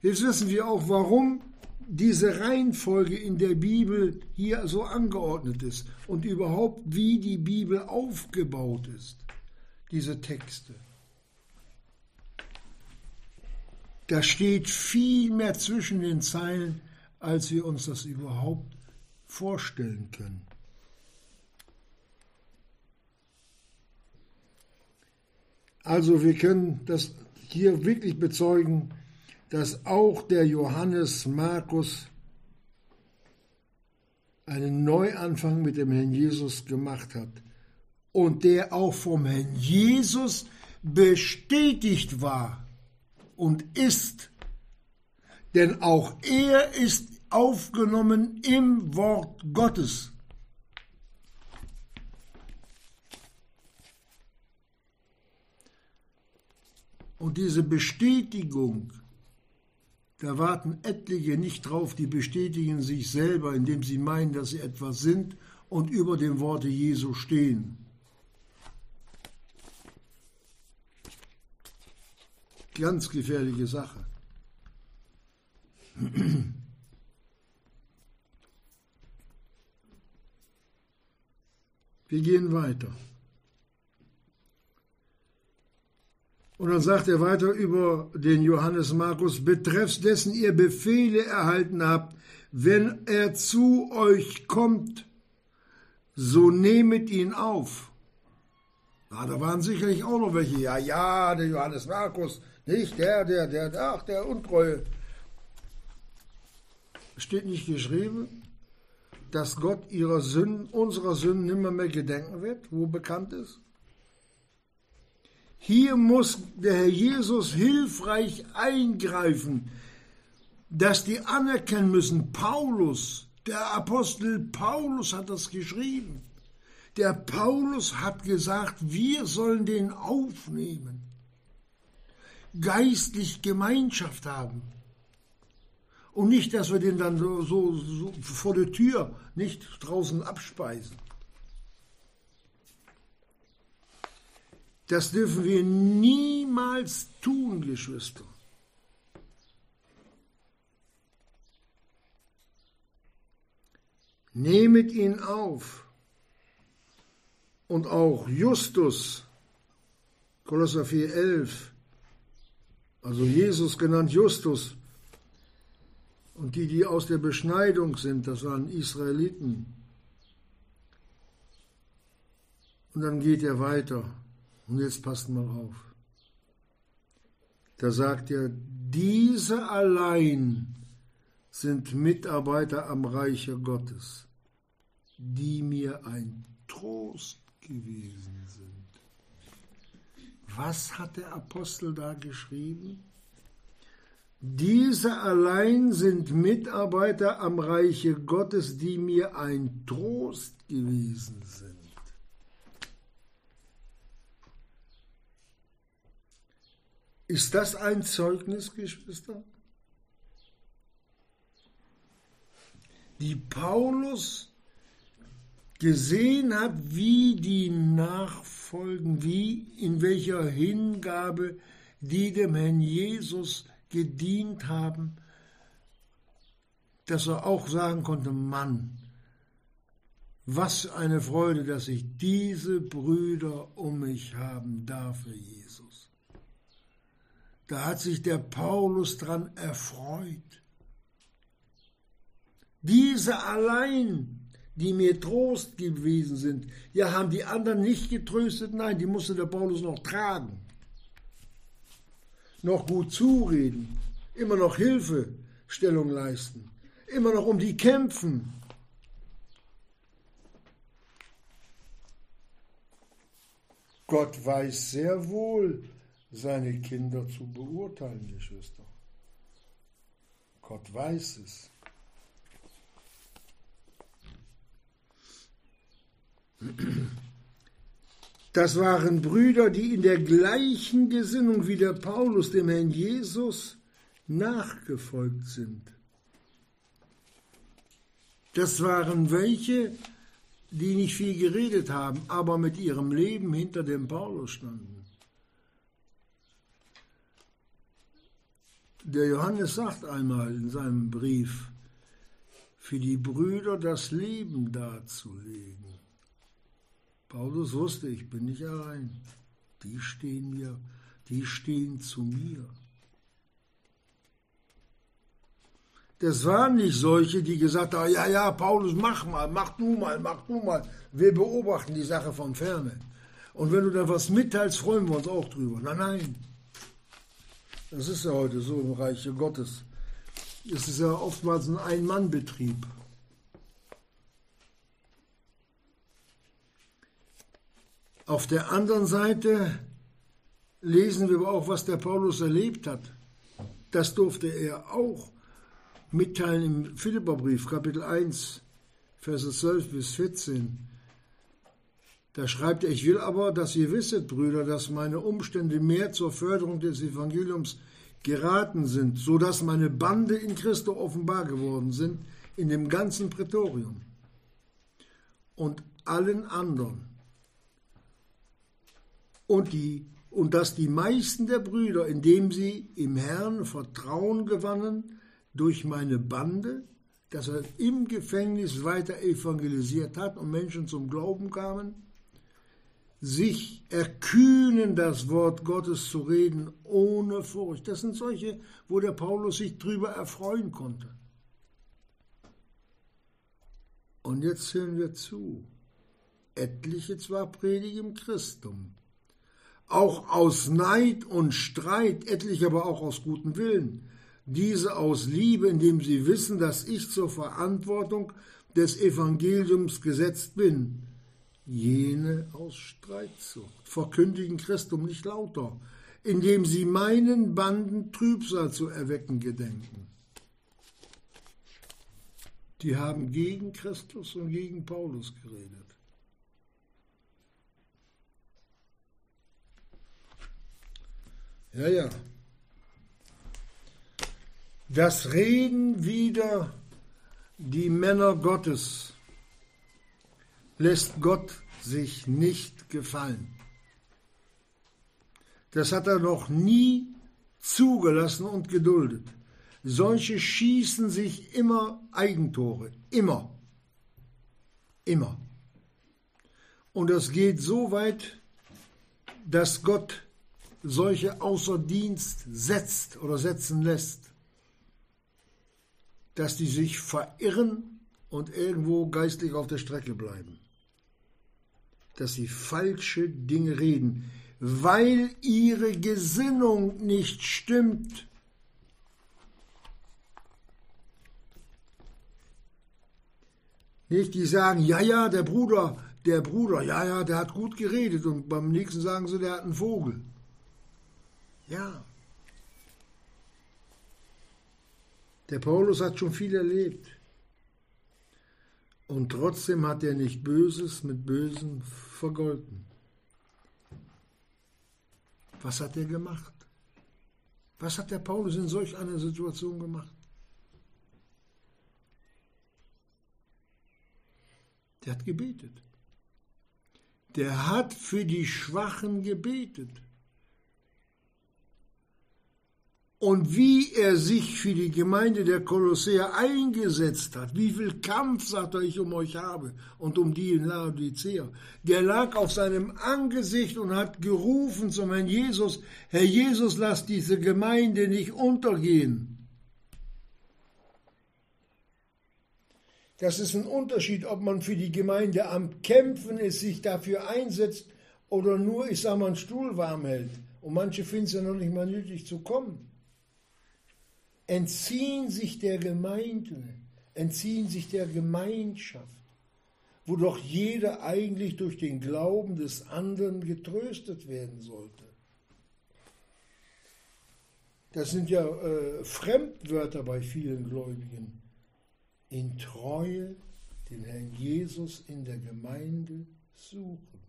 Jetzt 0.00 0.22
wissen 0.22 0.48
wir 0.48 0.66
auch, 0.66 0.88
warum 0.88 1.40
diese 1.88 2.40
Reihenfolge 2.40 3.16
in 3.16 3.38
der 3.38 3.54
Bibel 3.54 4.20
hier 4.34 4.66
so 4.66 4.82
angeordnet 4.82 5.62
ist 5.62 5.86
und 6.06 6.24
überhaupt 6.24 6.80
wie 6.86 7.18
die 7.18 7.38
Bibel 7.38 7.80
aufgebaut 7.80 8.88
ist, 8.88 9.18
diese 9.90 10.20
Texte. 10.20 10.74
Da 14.08 14.22
steht 14.22 14.68
viel 14.68 15.30
mehr 15.30 15.54
zwischen 15.54 16.00
den 16.00 16.20
Zeilen, 16.20 16.80
als 17.22 17.50
wir 17.50 17.64
uns 17.64 17.86
das 17.86 18.04
überhaupt 18.04 18.76
vorstellen 19.26 20.08
können. 20.10 20.42
Also 25.84 26.22
wir 26.22 26.34
können 26.34 26.80
das 26.86 27.12
hier 27.48 27.84
wirklich 27.84 28.18
bezeugen, 28.18 28.90
dass 29.50 29.84
auch 29.86 30.22
der 30.22 30.46
Johannes 30.46 31.26
Markus 31.26 32.06
einen 34.46 34.84
Neuanfang 34.84 35.62
mit 35.62 35.76
dem 35.76 35.92
Herrn 35.92 36.12
Jesus 36.12 36.64
gemacht 36.64 37.14
hat 37.14 37.30
und 38.12 38.44
der 38.44 38.72
auch 38.72 38.94
vom 38.94 39.26
Herrn 39.26 39.54
Jesus 39.54 40.46
bestätigt 40.82 42.20
war 42.20 42.66
und 43.36 43.64
ist. 43.78 44.30
Denn 45.54 45.82
auch 45.82 46.16
er 46.22 46.74
ist 46.74 47.11
aufgenommen 47.32 48.40
im 48.42 48.94
Wort 48.94 49.42
Gottes. 49.52 50.12
Und 57.18 57.38
diese 57.38 57.62
Bestätigung, 57.62 58.92
da 60.18 60.38
warten 60.38 60.78
etliche 60.82 61.36
nicht 61.36 61.62
drauf, 61.62 61.94
die 61.94 62.08
bestätigen 62.08 62.82
sich 62.82 63.10
selber, 63.10 63.54
indem 63.54 63.84
sie 63.84 63.98
meinen, 63.98 64.32
dass 64.32 64.50
sie 64.50 64.58
etwas 64.58 65.00
sind 65.00 65.36
und 65.68 65.88
über 65.88 66.16
dem 66.16 66.40
Worte 66.40 66.68
Jesu 66.68 67.14
stehen. 67.14 67.78
Ganz 72.74 73.08
gefährliche 73.08 73.66
Sache. 73.68 74.04
Wir 82.12 82.20
gehen 82.20 82.52
weiter. 82.52 82.88
Und 86.58 86.68
dann 86.68 86.82
sagt 86.82 87.08
er 87.08 87.20
weiter 87.20 87.50
über 87.52 88.10
den 88.12 88.42
Johannes 88.42 88.92
Markus, 88.92 89.42
betreffs 89.42 89.98
dessen 89.98 90.34
ihr 90.34 90.52
Befehle 90.52 91.24
erhalten 91.24 91.82
habt, 91.82 92.14
wenn 92.50 93.06
er 93.06 93.32
zu 93.32 93.90
euch 93.92 94.46
kommt, 94.46 95.06
so 96.14 96.50
nehmet 96.50 97.08
ihn 97.08 97.32
auf. 97.32 97.90
Ja, 99.10 99.24
da 99.24 99.40
waren 99.40 99.62
sicherlich 99.62 100.04
auch 100.04 100.18
noch 100.18 100.34
welche. 100.34 100.58
Ja, 100.58 100.76
ja, 100.76 101.34
der 101.34 101.46
Johannes 101.46 101.86
Markus, 101.86 102.42
nicht 102.66 102.98
der, 102.98 103.24
der, 103.24 103.46
der, 103.46 103.72
ach, 103.94 104.02
der 104.02 104.28
Untreue. 104.28 104.82
Steht 107.16 107.46
nicht 107.46 107.64
geschrieben? 107.64 108.42
Dass 109.34 109.56
Gott 109.56 109.90
ihrer 109.90 110.20
Sünden, 110.20 110.66
unserer 110.66 111.14
Sünden 111.14 111.46
nimmer 111.46 111.70
mehr 111.70 111.88
gedenken 111.88 112.42
wird, 112.42 112.66
wo 112.70 112.86
bekannt 112.86 113.32
ist? 113.32 113.60
Hier 115.58 115.96
muss 115.96 116.38
der 116.56 116.74
Herr 116.74 116.88
Jesus 116.88 117.52
hilfreich 117.54 118.44
eingreifen, 118.54 119.70
dass 120.70 121.04
die 121.04 121.20
anerkennen 121.20 121.90
müssen, 121.90 122.32
Paulus, 122.32 123.28
der 123.46 123.74
Apostel 123.74 124.40
Paulus 124.40 125.12
hat 125.12 125.30
das 125.30 125.50
geschrieben. 125.50 126.22
Der 126.96 127.12
Paulus 127.12 128.00
hat 128.00 128.22
gesagt, 128.22 128.76
wir 128.80 129.26
sollen 129.26 129.64
den 129.64 129.92
aufnehmen, 129.92 131.02
geistlich 132.60 133.40
Gemeinschaft 133.40 134.26
haben. 134.26 134.62
Und 136.12 136.28
nicht, 136.28 136.52
dass 136.52 136.70
wir 136.70 136.78
den 136.78 136.98
dann 136.98 137.16
so, 137.18 137.42
so, 137.42 137.76
so 137.76 138.12
vor 138.20 138.54
der 138.54 138.70
Tür 138.70 139.14
nicht 139.34 139.66
draußen 139.80 140.22
abspeisen. 140.22 140.96
Das 144.88 145.10
dürfen 145.10 145.44
wir 145.44 145.62
niemals 145.62 147.08
tun, 147.22 147.62
Geschwister. 147.62 148.24
Nehmet 154.34 154.92
ihn 154.92 155.18
auf. 155.20 155.86
Und 157.68 157.86
auch 157.86 158.28
Justus, 158.28 159.24
Kolosser 160.44 160.82
4,11, 160.82 161.48
also 163.00 163.24
Jesus 163.24 163.78
genannt 163.78 164.12
Justus, 164.12 164.76
und 166.34 166.56
die, 166.56 166.66
die 166.66 166.86
aus 166.86 167.06
der 167.06 167.18
Beschneidung 167.18 167.96
sind, 167.96 168.26
das 168.26 168.44
waren 168.44 168.68
Israeliten. 168.68 169.74
Und 172.94 173.02
dann 173.02 173.20
geht 173.20 173.42
er 173.42 173.58
weiter. 173.58 174.04
Und 174.66 174.80
jetzt 174.80 175.02
passt 175.02 175.28
mal 175.28 175.46
auf. 175.46 175.74
Da 177.78 177.90
sagt 177.90 178.30
er, 178.30 178.48
diese 178.48 179.68
allein 179.68 180.74
sind 181.50 181.94
Mitarbeiter 181.94 182.88
am 182.88 183.04
Reiche 183.04 183.58
Gottes, 183.58 184.26
die 185.18 185.62
mir 185.62 186.06
ein 186.06 186.44
Trost 186.68 187.40
gewesen 187.60 188.46
sind. 188.46 188.72
Was 190.54 190.98
hat 190.98 191.16
der 191.16 191.32
Apostel 191.32 191.94
da 191.94 192.14
geschrieben? 192.14 193.11
Diese 194.44 195.20
allein 195.20 195.92
sind 195.92 196.32
Mitarbeiter 196.32 197.38
am 197.38 197.60
Reiche 197.60 198.14
Gottes, 198.14 198.76
die 198.76 198.98
mir 198.98 199.36
ein 199.36 199.84
Trost 199.86 200.66
gewesen 200.66 201.40
sind. 201.44 201.78
Ist 207.28 207.54
das 207.54 207.76
ein 207.76 208.02
Zeugnis, 208.02 208.74
Geschwister? 208.74 209.44
Die 213.20 213.36
Paulus 213.36 214.52
gesehen 215.78 216.52
hat, 216.52 216.74
wie 216.76 217.36
die 217.36 217.70
nachfolgen, 217.70 219.22
wie 219.22 219.68
in 219.78 220.02
welcher 220.02 220.44
Hingabe 220.44 221.60
die 222.00 222.32
dem 222.32 222.56
Herrn 222.56 222.80
Jesus 222.80 223.66
gedient 223.92 224.66
haben, 224.66 225.16
dass 227.06 227.28
er 227.28 227.46
auch 227.46 227.68
sagen 227.68 228.02
konnte, 228.02 228.32
Mann, 228.32 228.98
was 230.46 230.90
eine 230.90 231.20
Freude, 231.20 231.64
dass 231.64 231.86
ich 231.86 232.04
diese 232.16 232.80
Brüder 232.80 233.76
um 233.78 234.00
mich 234.00 234.34
haben 234.34 234.84
darf, 234.84 235.24
Jesus. 235.26 236.10
Da 237.68 237.84
hat 237.86 238.00
sich 238.00 238.22
der 238.22 238.38
Paulus 238.38 239.18
dran 239.18 239.50
erfreut. 239.56 240.62
Diese 242.82 243.44
allein, 243.44 244.50
die 244.74 244.92
mir 244.92 245.20
Trost 245.20 245.78
gewesen 245.78 246.36
sind, 246.36 246.66
ja, 246.92 247.12
haben 247.12 247.30
die 247.30 247.44
anderen 247.44 247.80
nicht 247.80 248.10
getröstet, 248.10 248.74
nein, 248.74 248.98
die 248.98 249.06
musste 249.06 249.34
der 249.34 249.46
Paulus 249.46 249.82
noch 249.82 250.00
tragen, 250.00 250.58
noch 252.62 252.86
gut 252.86 253.12
zureden, 253.12 253.98
immer 254.34 254.56
noch 254.56 254.76
Hilfestellung 254.76 256.08
leisten, 256.10 256.70
immer 257.08 257.34
noch 257.34 257.46
um 257.46 257.58
die 257.58 257.76
kämpfen. 257.76 258.52
Gott 264.06 264.44
weiß 264.44 264.90
sehr 264.92 265.28
wohl, 265.28 265.88
seine 266.30 266.80
Kinder 266.80 267.26
zu 267.28 267.46
beurteilen, 267.46 268.26
Geschwister. 268.26 268.84
Gott 270.60 270.92
weiß 270.92 271.38
es. 271.38 271.70
Das 278.52 278.78
waren 278.78 279.22
Brüder, 279.22 279.70
die 279.70 279.94
in 279.94 280.02
der 280.02 280.18
gleichen 280.18 281.08
Gesinnung 281.08 281.66
wie 281.66 281.76
der 281.76 281.94
Paulus 281.94 282.50
dem 282.50 282.68
Herrn 282.68 282.90
Jesus 282.90 283.78
nachgefolgt 284.26 285.46
sind. 285.46 285.82
Das 288.54 288.82
waren 288.82 289.30
welche, 289.30 289.96
die 290.70 290.94
nicht 290.94 291.14
viel 291.14 291.38
geredet 291.38 291.88
haben, 291.88 292.20
aber 292.28 292.58
mit 292.58 292.76
ihrem 292.76 293.12
Leben 293.12 293.54
hinter 293.54 293.82
dem 293.82 294.06
Paulus 294.06 294.50
standen. 294.50 295.02
Der 299.04 299.26
Johannes 299.26 299.74
sagt 299.74 300.04
einmal 300.04 300.54
in 300.54 300.70
seinem 300.70 301.10
Brief, 301.10 301.68
für 302.78 302.98
die 302.98 303.16
Brüder 303.16 303.78
das 303.78 304.10
Leben 304.10 304.70
darzulegen. 304.70 305.91
Paulus 307.32 307.72
wusste, 307.72 308.08
ich 308.08 308.28
bin 308.28 308.44
nicht 308.44 308.62
allein. 308.62 309.10
Die 309.82 309.98
stehen 309.98 310.50
mir, 310.50 310.78
die 311.30 311.46
stehen 311.46 311.98
zu 311.98 312.20
mir. 312.20 312.62
Das 316.18 316.44
waren 316.44 316.76
nicht 316.76 316.98
solche, 317.00 317.42
die 317.42 317.56
gesagt 317.56 317.94
haben, 317.94 318.12
ja, 318.12 318.26
ja, 318.26 318.52
Paulus, 318.52 318.92
mach 318.94 319.24
mal, 319.24 319.48
mach 319.48 319.70
du 319.78 319.96
mal, 319.96 320.20
mach 320.20 320.42
du 320.46 320.60
mal. 320.60 320.82
Wir 321.10 321.32
beobachten 321.32 321.94
die 321.94 322.02
Sache 322.02 322.34
von 322.34 322.54
ferne. 322.54 323.00
Und 323.54 323.72
wenn 323.72 323.84
du 323.84 323.90
da 323.90 324.06
was 324.06 324.28
mitteilst, 324.28 324.78
freuen 324.78 325.08
wir 325.08 325.16
uns 325.16 325.26
auch 325.26 325.48
drüber. 325.48 325.80
Nein, 325.80 325.96
nein. 325.96 326.34
Das 327.90 328.08
ist 328.08 328.26
ja 328.26 328.32
heute 328.32 328.60
so 328.60 328.78
im 328.78 328.92
Reich 328.92 329.26
Gottes. 329.38 329.84
Es 330.70 330.86
ist 330.86 331.00
ja 331.00 331.12
oftmals 331.12 331.66
ein 331.66 331.78
Ein-Mann-Betrieb. 331.78 332.86
Auf 338.26 338.46
der 338.46 338.70
anderen 338.70 339.06
Seite 339.06 339.78
lesen 340.80 341.28
wir 341.28 341.38
aber 341.38 341.50
auch, 341.50 341.68
was 341.68 341.84
der 341.84 341.96
Paulus 341.96 342.40
erlebt 342.40 342.86
hat. 342.86 343.12
Das 343.90 344.14
durfte 344.14 344.46
er 344.46 344.92
auch 344.94 345.32
mitteilen 346.12 346.62
im 346.62 346.96
Philipperbrief, 346.96 347.68
Kapitel 347.68 348.02
1, 348.02 348.62
Verse 349.18 349.50
12 349.50 349.90
bis 349.90 350.12
14. 350.12 350.78
Da 352.34 352.46
schreibt 352.46 352.84
er, 352.84 352.90
ich 352.90 353.04
will 353.04 353.18
aber, 353.18 353.52
dass 353.52 353.76
ihr 353.76 353.90
wisset, 353.92 354.28
Brüder, 354.28 354.64
dass 354.64 354.88
meine 354.88 355.20
Umstände 355.20 355.80
mehr 355.80 356.12
zur 356.12 356.32
Förderung 356.32 356.80
des 356.80 357.02
Evangeliums 357.02 357.78
geraten 358.22 358.86
sind, 358.86 359.18
so 359.18 359.36
dass 359.36 359.62
meine 359.62 359.90
Bande 359.90 360.36
in 360.36 360.54
Christo 360.54 360.92
offenbar 360.96 361.44
geworden 361.44 361.92
sind 361.92 362.20
in 362.56 362.68
dem 362.68 362.88
ganzen 362.88 363.30
Prätorium 363.30 364.02
und 365.56 365.82
allen 366.04 366.46
anderen 366.46 367.11
und, 369.46 369.72
die, 369.72 370.06
und 370.30 370.54
dass 370.54 370.74
die 370.74 370.88
meisten 370.88 371.46
der 371.46 371.58
Brüder, 371.58 372.06
indem 372.06 372.52
sie 372.52 372.90
im 372.96 373.16
Herrn 373.16 373.64
Vertrauen 373.64 374.46
gewannen, 374.46 375.20
durch 375.54 375.84
meine 375.84 376.18
Bande, 376.18 376.84
dass 377.30 377.48
er 377.48 377.62
im 377.78 378.08
Gefängnis 378.08 378.84
weiter 378.84 379.20
evangelisiert 379.22 380.16
hat 380.16 380.36
und 380.36 380.50
Menschen 380.50 380.86
zum 380.86 381.08
Glauben 381.08 381.50
kamen, 381.50 381.94
sich 383.20 383.84
erkühnen, 383.88 384.96
das 384.96 385.28
Wort 385.28 385.64
Gottes 385.64 386.10
zu 386.10 386.22
reden 386.22 386.72
ohne 386.82 387.42
Furcht. 387.42 387.86
Das 387.86 388.00
sind 388.00 388.16
solche, 388.16 388.60
wo 388.88 388.98
der 388.98 389.12
Paulus 389.12 389.58
sich 389.58 389.78
drüber 389.78 390.10
erfreuen 390.10 390.72
konnte. 390.72 391.08
Und 394.22 394.42
jetzt 394.42 394.74
hören 394.74 394.98
wir 394.98 395.14
zu. 395.14 395.64
Etliche 396.54 397.16
zwar 397.16 397.50
predigen 397.50 398.14
Christum, 398.14 398.94
auch 399.88 400.30
aus 400.30 400.68
Neid 400.68 401.24
und 401.24 401.52
Streit, 401.52 402.26
etliche 402.28 402.66
aber 402.66 402.86
auch 402.86 403.02
aus 403.02 403.22
gutem 403.22 403.56
Willen. 403.56 404.08
Diese 404.46 404.96
aus 404.96 405.26
Liebe, 405.26 405.68
indem 405.68 406.00
sie 406.00 406.26
wissen, 406.26 406.58
dass 406.58 406.84
ich 406.84 407.10
zur 407.10 407.28
Verantwortung 407.28 408.32
des 408.74 409.00
Evangeliums 409.00 410.00
gesetzt 410.00 410.56
bin. 410.56 411.02
Jene 411.64 412.48
aus 412.52 412.74
Streitsucht 412.74 413.88
verkündigen 413.88 414.56
Christum 414.56 415.04
nicht 415.04 415.24
lauter, 415.24 415.78
indem 416.24 416.64
sie 416.64 416.84
meinen 416.84 417.54
Banden 417.54 418.10
Trübsal 418.12 418.72
zu 418.72 418.88
erwecken 418.88 419.38
gedenken. 419.38 420.08
Die 422.80 422.96
haben 422.96 423.30
gegen 423.30 423.72
Christus 423.72 424.34
und 424.34 424.50
gegen 424.50 424.84
Paulus 424.84 425.32
geredet. 425.42 425.81
Ja, 431.74 431.88
ja. 431.88 432.10
Das 434.88 435.32
reden 435.32 436.04
wieder 436.04 436.74
die 437.56 437.88
Männer 437.88 438.36
Gottes 438.36 439.14
lässt 440.76 441.20
Gott 441.20 441.62
sich 441.80 442.26
nicht 442.26 442.90
gefallen. 442.90 443.54
Das 445.70 445.92
hat 445.92 446.06
er 446.06 446.18
noch 446.18 446.48
nie 446.48 447.06
zugelassen 447.58 448.44
und 448.44 448.68
geduldet. 448.68 449.26
Solche 449.82 450.38
schießen 450.38 451.08
sich 451.08 451.54
immer 451.54 452.00
Eigentore, 452.12 452.92
immer, 453.10 453.50
immer. 455.04 455.40
Und 456.92 457.08
das 457.08 457.30
geht 457.30 457.60
so 457.60 457.90
weit, 457.90 458.40
dass 459.46 459.82
Gott 459.82 460.22
solche 460.82 461.40
außer 461.40 461.78
Dienst 461.78 462.44
setzt 462.50 463.16
oder 463.18 463.38
setzen 463.38 463.82
lässt, 463.82 464.32
dass 466.34 466.56
die 466.56 466.66
sich 466.66 466.98
verirren 466.98 468.00
und 468.30 468.54
irgendwo 468.56 469.08
geistlich 469.08 469.52
auf 469.52 469.66
der 469.66 469.78
Strecke 469.78 470.14
bleiben. 470.14 470.58
Dass 472.16 472.34
sie 472.34 472.48
falsche 472.48 473.28
Dinge 473.28 473.78
reden, 473.78 474.30
weil 474.58 475.30
ihre 475.40 475.92
Gesinnung 475.92 476.96
nicht 476.98 477.42
stimmt. 477.42 478.28
Nicht, 484.08 484.34
die 484.34 484.46
sagen, 484.46 484.82
ja, 484.82 485.00
ja, 485.00 485.28
der 485.28 485.42
Bruder, 485.42 485.96
der 486.26 486.42
Bruder, 486.42 486.82
ja, 486.82 487.04
ja, 487.04 487.24
der 487.24 487.36
hat 487.36 487.54
gut 487.54 487.76
geredet 487.76 488.26
und 488.26 488.48
beim 488.48 488.70
nächsten 488.70 489.00
sagen 489.00 489.26
sie, 489.26 489.38
der 489.38 489.52
hat 489.52 489.62
einen 489.62 489.74
Vogel. 489.74 490.20
Ja. 491.72 492.04
Der 495.48 495.58
Paulus 495.58 496.02
hat 496.02 496.18
schon 496.18 496.32
viel 496.32 496.54
erlebt. 496.54 497.06
Und 499.06 499.30
trotzdem 499.32 499.86
hat 499.86 500.02
er 500.04 500.14
nicht 500.14 500.44
Böses 500.44 501.02
mit 501.02 501.24
Bösem 501.24 501.80
vergolten. 501.82 502.84
Was 505.62 505.80
hat 505.80 505.96
er 505.96 506.04
gemacht? 506.04 506.52
Was 507.78 507.96
hat 507.98 508.10
der 508.10 508.18
Paulus 508.18 508.56
in 508.56 508.68
solch 508.68 508.94
einer 508.96 509.18
Situation 509.18 509.78
gemacht? 509.78 510.16
Der 515.04 515.14
hat 515.14 515.24
gebetet. 515.24 515.82
Der 517.28 517.66
hat 517.70 517.94
für 517.94 518.26
die 518.26 518.46
Schwachen 518.46 519.22
gebetet. 519.22 520.01
Und 523.22 523.56
wie 523.56 523.92
er 523.94 524.16
sich 524.16 524.58
für 524.58 524.74
die 524.74 524.90
Gemeinde 524.90 525.44
der 525.44 525.60
Kolosseer 525.60 526.34
eingesetzt 526.34 527.36
hat, 527.36 527.54
wie 527.54 527.70
viel 527.70 528.00
Kampf, 528.00 528.48
sagt 528.48 528.74
er, 528.74 528.80
ich 528.80 528.98
um 528.98 529.12
euch 529.12 529.36
habe 529.36 529.74
und 530.00 530.18
um 530.18 530.34
die 530.34 530.54
in 530.54 530.64
Laodicea, 530.64 531.48
der 531.84 532.02
lag 532.02 532.34
auf 532.34 532.50
seinem 532.50 532.92
Angesicht 533.00 533.78
und 533.78 533.94
hat 533.94 534.20
gerufen 534.20 534.90
zum 534.90 535.12
Herrn 535.12 535.28
Jesus, 535.28 535.82
Herr 536.08 536.24
Jesus, 536.24 536.78
lass 536.78 537.06
diese 537.06 537.38
Gemeinde 537.38 538.08
nicht 538.08 538.32
untergehen. 538.32 539.46
Das 543.18 543.38
ist 543.38 543.54
ein 543.54 543.66
Unterschied, 543.66 544.24
ob 544.24 544.40
man 544.40 544.62
für 544.62 544.74
die 544.74 544.90
Gemeinde 544.90 545.48
am 545.48 545.80
Kämpfen 545.82 546.38
ist, 546.38 546.58
sich 546.58 546.82
dafür 546.82 547.28
einsetzt 547.28 547.86
oder 548.28 548.58
nur, 548.58 548.90
ich 548.90 549.00
sag 549.00 549.16
mal, 549.16 549.26
einen 549.26 549.36
Stuhl 549.36 549.76
warm 549.76 550.06
hält. 550.06 550.32
Und 550.60 550.74
manche 550.74 551.04
finden 551.04 551.26
es 551.26 551.34
ja 551.34 551.40
noch 551.40 551.54
nicht 551.54 551.72
mal 551.72 551.86
nötig 551.86 552.26
zu 552.26 552.40
kommen 552.40 552.88
entziehen 554.46 555.30
sich 555.30 555.58
der 555.58 555.78
Gemeinde, 555.78 556.62
entziehen 557.14 557.68
sich 557.68 557.88
der 557.88 558.06
Gemeinschaft, 558.06 559.06
wo 560.06 560.16
doch 560.16 560.38
jeder 560.38 561.02
eigentlich 561.02 561.56
durch 561.56 561.78
den 561.78 562.00
Glauben 562.00 562.56
des 562.56 562.88
anderen 562.88 563.44
getröstet 563.44 564.28
werden 564.28 564.60
sollte. 564.60 565.04
Das 567.92 568.10
sind 568.10 568.30
ja 568.30 568.46
äh, 568.46 569.04
Fremdwörter 569.04 570.02
bei 570.02 570.20
vielen 570.22 570.68
Gläubigen. 570.68 571.42
In 572.30 572.56
Treue 572.56 573.36
den 573.90 574.04
Herrn 574.04 574.32
Jesus 574.32 575.04
in 575.08 575.24
der 575.24 575.38
Gemeinde 575.38 576.26
suchen. 576.54 577.20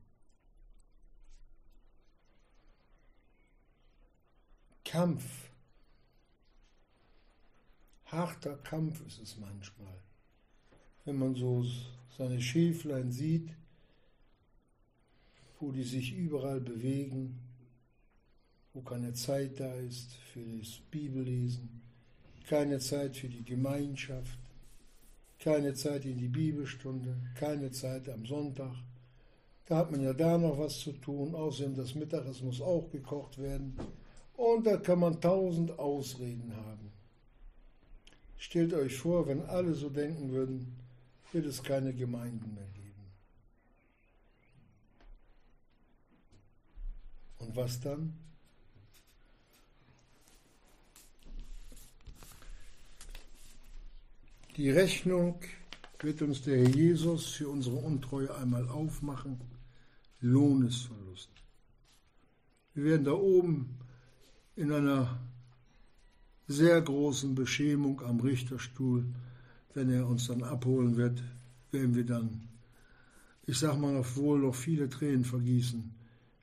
Kampf 4.85 5.52
harter 8.13 8.57
Kampf 8.57 9.05
ist 9.05 9.19
es 9.19 9.37
manchmal, 9.37 9.99
wenn 11.05 11.17
man 11.17 11.35
so 11.35 11.65
seine 12.17 12.41
Schäflein 12.41 13.11
sieht, 13.11 13.49
wo 15.59 15.71
die 15.71 15.83
sich 15.83 16.13
überall 16.13 16.61
bewegen, 16.61 17.39
wo 18.73 18.81
keine 18.81 19.13
Zeit 19.13 19.59
da 19.59 19.73
ist 19.75 20.13
für 20.13 20.43
das 20.59 20.79
Bibellesen, 20.91 21.81
keine 22.47 22.79
Zeit 22.79 23.17
für 23.17 23.29
die 23.29 23.43
Gemeinschaft, 23.43 24.37
keine 25.39 25.73
Zeit 25.73 26.05
in 26.05 26.17
die 26.17 26.27
Bibelstunde, 26.27 27.17
keine 27.35 27.71
Zeit 27.71 28.09
am 28.09 28.25
Sonntag. 28.25 28.75
Da 29.65 29.77
hat 29.77 29.91
man 29.91 30.01
ja 30.01 30.13
da 30.13 30.37
noch 30.37 30.57
was 30.57 30.79
zu 30.79 30.91
tun, 30.93 31.35
außerdem 31.35 31.75
das 31.75 31.95
Mittagessen 31.95 32.47
muss 32.47 32.61
auch 32.61 32.89
gekocht 32.91 33.37
werden. 33.37 33.77
Und 34.35 34.65
da 34.65 34.77
kann 34.77 34.99
man 34.99 35.21
tausend 35.21 35.77
Ausreden 35.79 36.53
haben. 36.55 36.82
Stellt 38.43 38.73
euch 38.73 38.97
vor, 38.97 39.25
wenn 39.25 39.41
alle 39.45 39.73
so 39.73 39.89
denken 39.89 40.33
würden, 40.33 40.75
wird 41.31 41.45
es 41.45 41.63
keine 41.63 41.93
Gemeinden 41.93 42.53
mehr 42.53 42.67
geben. 42.73 43.05
Und 47.39 47.55
was 47.55 47.79
dann? 47.79 48.13
Die 54.57 54.69
Rechnung 54.71 55.39
wird 56.01 56.21
uns 56.21 56.41
der 56.41 56.57
Herr 56.57 56.75
Jesus 56.75 57.27
für 57.27 57.47
unsere 57.47 57.77
Untreue 57.77 58.35
einmal 58.35 58.67
aufmachen. 58.67 59.39
Lohnesverlust. 60.19 61.29
Wir 62.73 62.83
werden 62.83 63.05
da 63.05 63.13
oben 63.13 63.79
in 64.57 64.69
einer 64.73 65.17
sehr 66.53 66.81
großen 66.81 67.35
Beschämung 67.35 68.01
am 68.01 68.19
Richterstuhl, 68.19 69.05
wenn 69.73 69.89
er 69.89 70.07
uns 70.07 70.27
dann 70.27 70.43
abholen 70.43 70.95
wird, 70.95 71.21
werden 71.71 71.95
wir 71.95 72.05
dann, 72.05 72.47
ich 73.45 73.57
sag 73.57 73.79
mal, 73.79 73.93
noch 73.93 74.15
wohl 74.15 74.39
noch 74.39 74.55
viele 74.55 74.89
Tränen 74.89 75.25
vergießen 75.25 75.91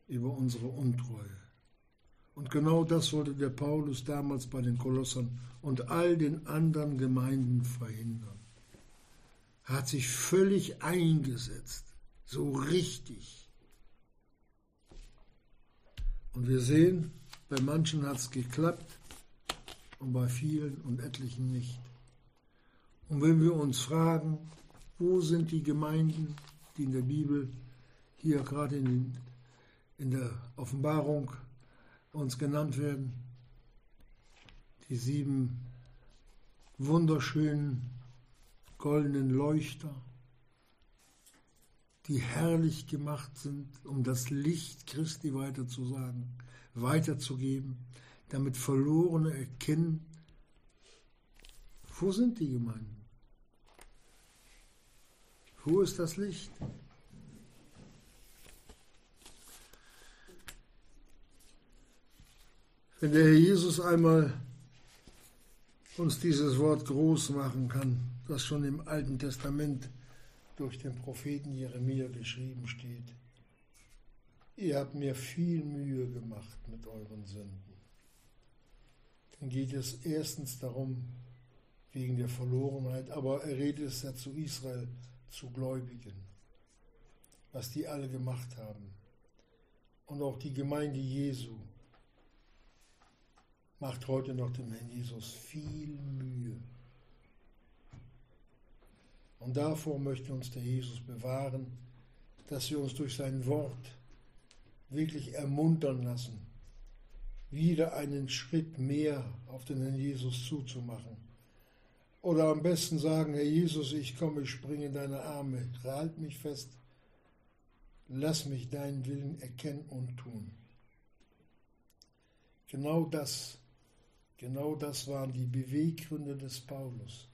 über 0.08 0.36
unsere 0.36 0.66
Untreue. 0.66 1.36
Und 2.34 2.50
genau 2.50 2.84
das 2.84 3.12
wollte 3.12 3.34
der 3.34 3.50
Paulus 3.50 4.04
damals 4.04 4.46
bei 4.46 4.60
den 4.62 4.78
Kolossern 4.78 5.38
und 5.62 5.88
all 5.88 6.16
den 6.16 6.46
anderen 6.46 6.98
Gemeinden 6.98 7.64
verhindern. 7.64 8.38
Er 9.66 9.74
hat 9.78 9.88
sich 9.88 10.08
völlig 10.08 10.82
eingesetzt, 10.82 11.84
so 12.24 12.52
richtig. 12.52 13.48
Und 16.32 16.48
wir 16.48 16.60
sehen, 16.60 17.12
bei 17.48 17.60
manchen 17.60 18.06
hat 18.06 18.16
es 18.16 18.30
geklappt, 18.30 18.99
und 20.00 20.12
bei 20.12 20.28
vielen 20.28 20.78
und 20.78 21.00
etlichen 21.00 21.52
nicht. 21.52 21.78
Und 23.08 23.22
wenn 23.22 23.40
wir 23.40 23.54
uns 23.54 23.80
fragen, 23.80 24.38
wo 24.98 25.20
sind 25.20 25.50
die 25.52 25.62
Gemeinden, 25.62 26.34
die 26.76 26.84
in 26.84 26.92
der 26.92 27.02
Bibel, 27.02 27.48
hier 28.16 28.42
gerade 28.42 28.76
in, 28.76 29.16
in 29.98 30.10
der 30.10 30.30
Offenbarung 30.56 31.30
uns 32.12 32.38
genannt 32.38 32.76
werden, 32.78 33.12
die 34.88 34.96
sieben 34.96 35.60
wunderschönen 36.78 37.90
goldenen 38.78 39.30
Leuchter, 39.30 39.94
die 42.06 42.18
herrlich 42.18 42.86
gemacht 42.86 43.36
sind, 43.38 43.68
um 43.84 44.02
das 44.02 44.30
Licht 44.30 44.86
Christi 44.86 45.34
weiterzusagen, 45.34 46.26
weiterzugeben, 46.74 47.76
damit 48.30 48.56
Verlorene 48.56 49.36
erkennen, 49.36 50.06
wo 51.98 52.10
sind 52.12 52.38
die 52.38 52.52
Gemeinden? 52.52 52.96
Wo 55.64 55.82
ist 55.82 55.98
das 55.98 56.16
Licht? 56.16 56.50
Wenn 63.00 63.12
der 63.12 63.24
Herr 63.24 63.32
Jesus 63.32 63.80
einmal 63.80 64.32
uns 65.96 66.18
dieses 66.18 66.58
Wort 66.58 66.86
groß 66.86 67.30
machen 67.30 67.68
kann, 67.68 67.98
das 68.28 68.44
schon 68.44 68.64
im 68.64 68.86
Alten 68.88 69.18
Testament 69.18 69.90
durch 70.56 70.78
den 70.78 70.94
Propheten 70.94 71.54
Jeremia 71.54 72.08
geschrieben 72.08 72.66
steht. 72.66 73.14
Ihr 74.56 74.78
habt 74.78 74.94
mir 74.94 75.14
viel 75.14 75.64
Mühe 75.64 76.08
gemacht 76.10 76.58
mit 76.68 76.86
euren 76.86 77.24
Sünden 77.24 77.69
dann 79.40 79.48
geht 79.48 79.72
es 79.72 79.94
erstens 80.04 80.58
darum, 80.58 81.02
wegen 81.92 82.16
der 82.16 82.28
Verlorenheit, 82.28 83.10
aber 83.10 83.42
er 83.42 83.56
redet 83.56 83.88
es 83.88 84.02
ja 84.02 84.14
zu 84.14 84.32
Israel, 84.32 84.86
zu 85.30 85.50
Gläubigen, 85.50 86.12
was 87.52 87.70
die 87.70 87.88
alle 87.88 88.08
gemacht 88.08 88.56
haben. 88.58 88.92
Und 90.06 90.22
auch 90.22 90.38
die 90.38 90.52
Gemeinde 90.52 91.00
Jesu 91.00 91.56
macht 93.80 94.06
heute 94.08 94.34
noch 94.34 94.50
dem 94.50 94.70
Herrn 94.72 94.90
Jesus 94.90 95.32
viel 95.32 95.88
Mühe. 95.88 96.56
Und 99.38 99.56
davor 99.56 99.98
möchte 99.98 100.34
uns 100.34 100.50
der 100.50 100.62
Jesus 100.62 101.00
bewahren, 101.00 101.66
dass 102.48 102.70
wir 102.70 102.78
uns 102.78 102.94
durch 102.94 103.16
sein 103.16 103.46
Wort 103.46 103.96
wirklich 104.90 105.32
ermuntern 105.34 106.02
lassen 106.02 106.49
wieder 107.50 107.94
einen 107.96 108.28
Schritt 108.28 108.78
mehr 108.78 109.24
auf 109.48 109.64
den 109.64 109.82
Herrn 109.82 109.96
Jesus 109.96 110.46
zuzumachen. 110.46 111.16
Oder 112.22 112.48
am 112.48 112.62
besten 112.62 112.98
sagen, 112.98 113.34
Herr 113.34 113.44
Jesus, 113.44 113.92
ich 113.92 114.16
komme, 114.16 114.42
ich 114.42 114.50
springe 114.50 114.86
in 114.86 114.92
deine 114.92 115.22
Arme, 115.22 115.68
halt 115.84 116.18
mich 116.18 116.38
fest, 116.38 116.68
lass 118.08 118.46
mich 118.46 118.68
deinen 118.68 119.06
Willen 119.06 119.40
erkennen 119.40 119.84
und 119.88 120.16
tun. 120.18 120.50
Genau 122.68 123.04
das, 123.04 123.58
genau 124.36 124.76
das 124.76 125.08
waren 125.08 125.32
die 125.32 125.46
Beweggründe 125.46 126.36
des 126.36 126.60
Paulus, 126.60 127.26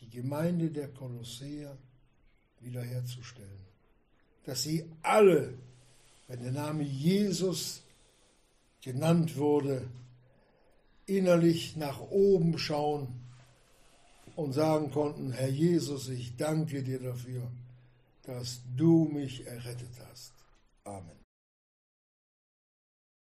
die 0.00 0.08
Gemeinde 0.08 0.70
der 0.70 0.88
Kolosseer 0.88 1.76
wiederherzustellen. 2.60 3.66
Dass 4.44 4.62
sie 4.62 4.84
alle, 5.02 5.54
wenn 6.28 6.40
der 6.40 6.52
Name 6.52 6.84
Jesus 6.84 7.82
genannt 8.82 9.36
wurde, 9.36 9.88
innerlich 11.06 11.76
nach 11.76 12.00
oben 12.00 12.58
schauen 12.58 13.08
und 14.36 14.52
sagen 14.52 14.90
konnten, 14.90 15.32
Herr 15.32 15.48
Jesus, 15.48 16.08
ich 16.08 16.36
danke 16.36 16.82
dir 16.82 17.00
dafür, 17.00 17.50
dass 18.22 18.60
du 18.76 19.04
mich 19.04 19.46
errettet 19.46 19.92
hast. 20.08 20.32
Amen. 20.84 21.21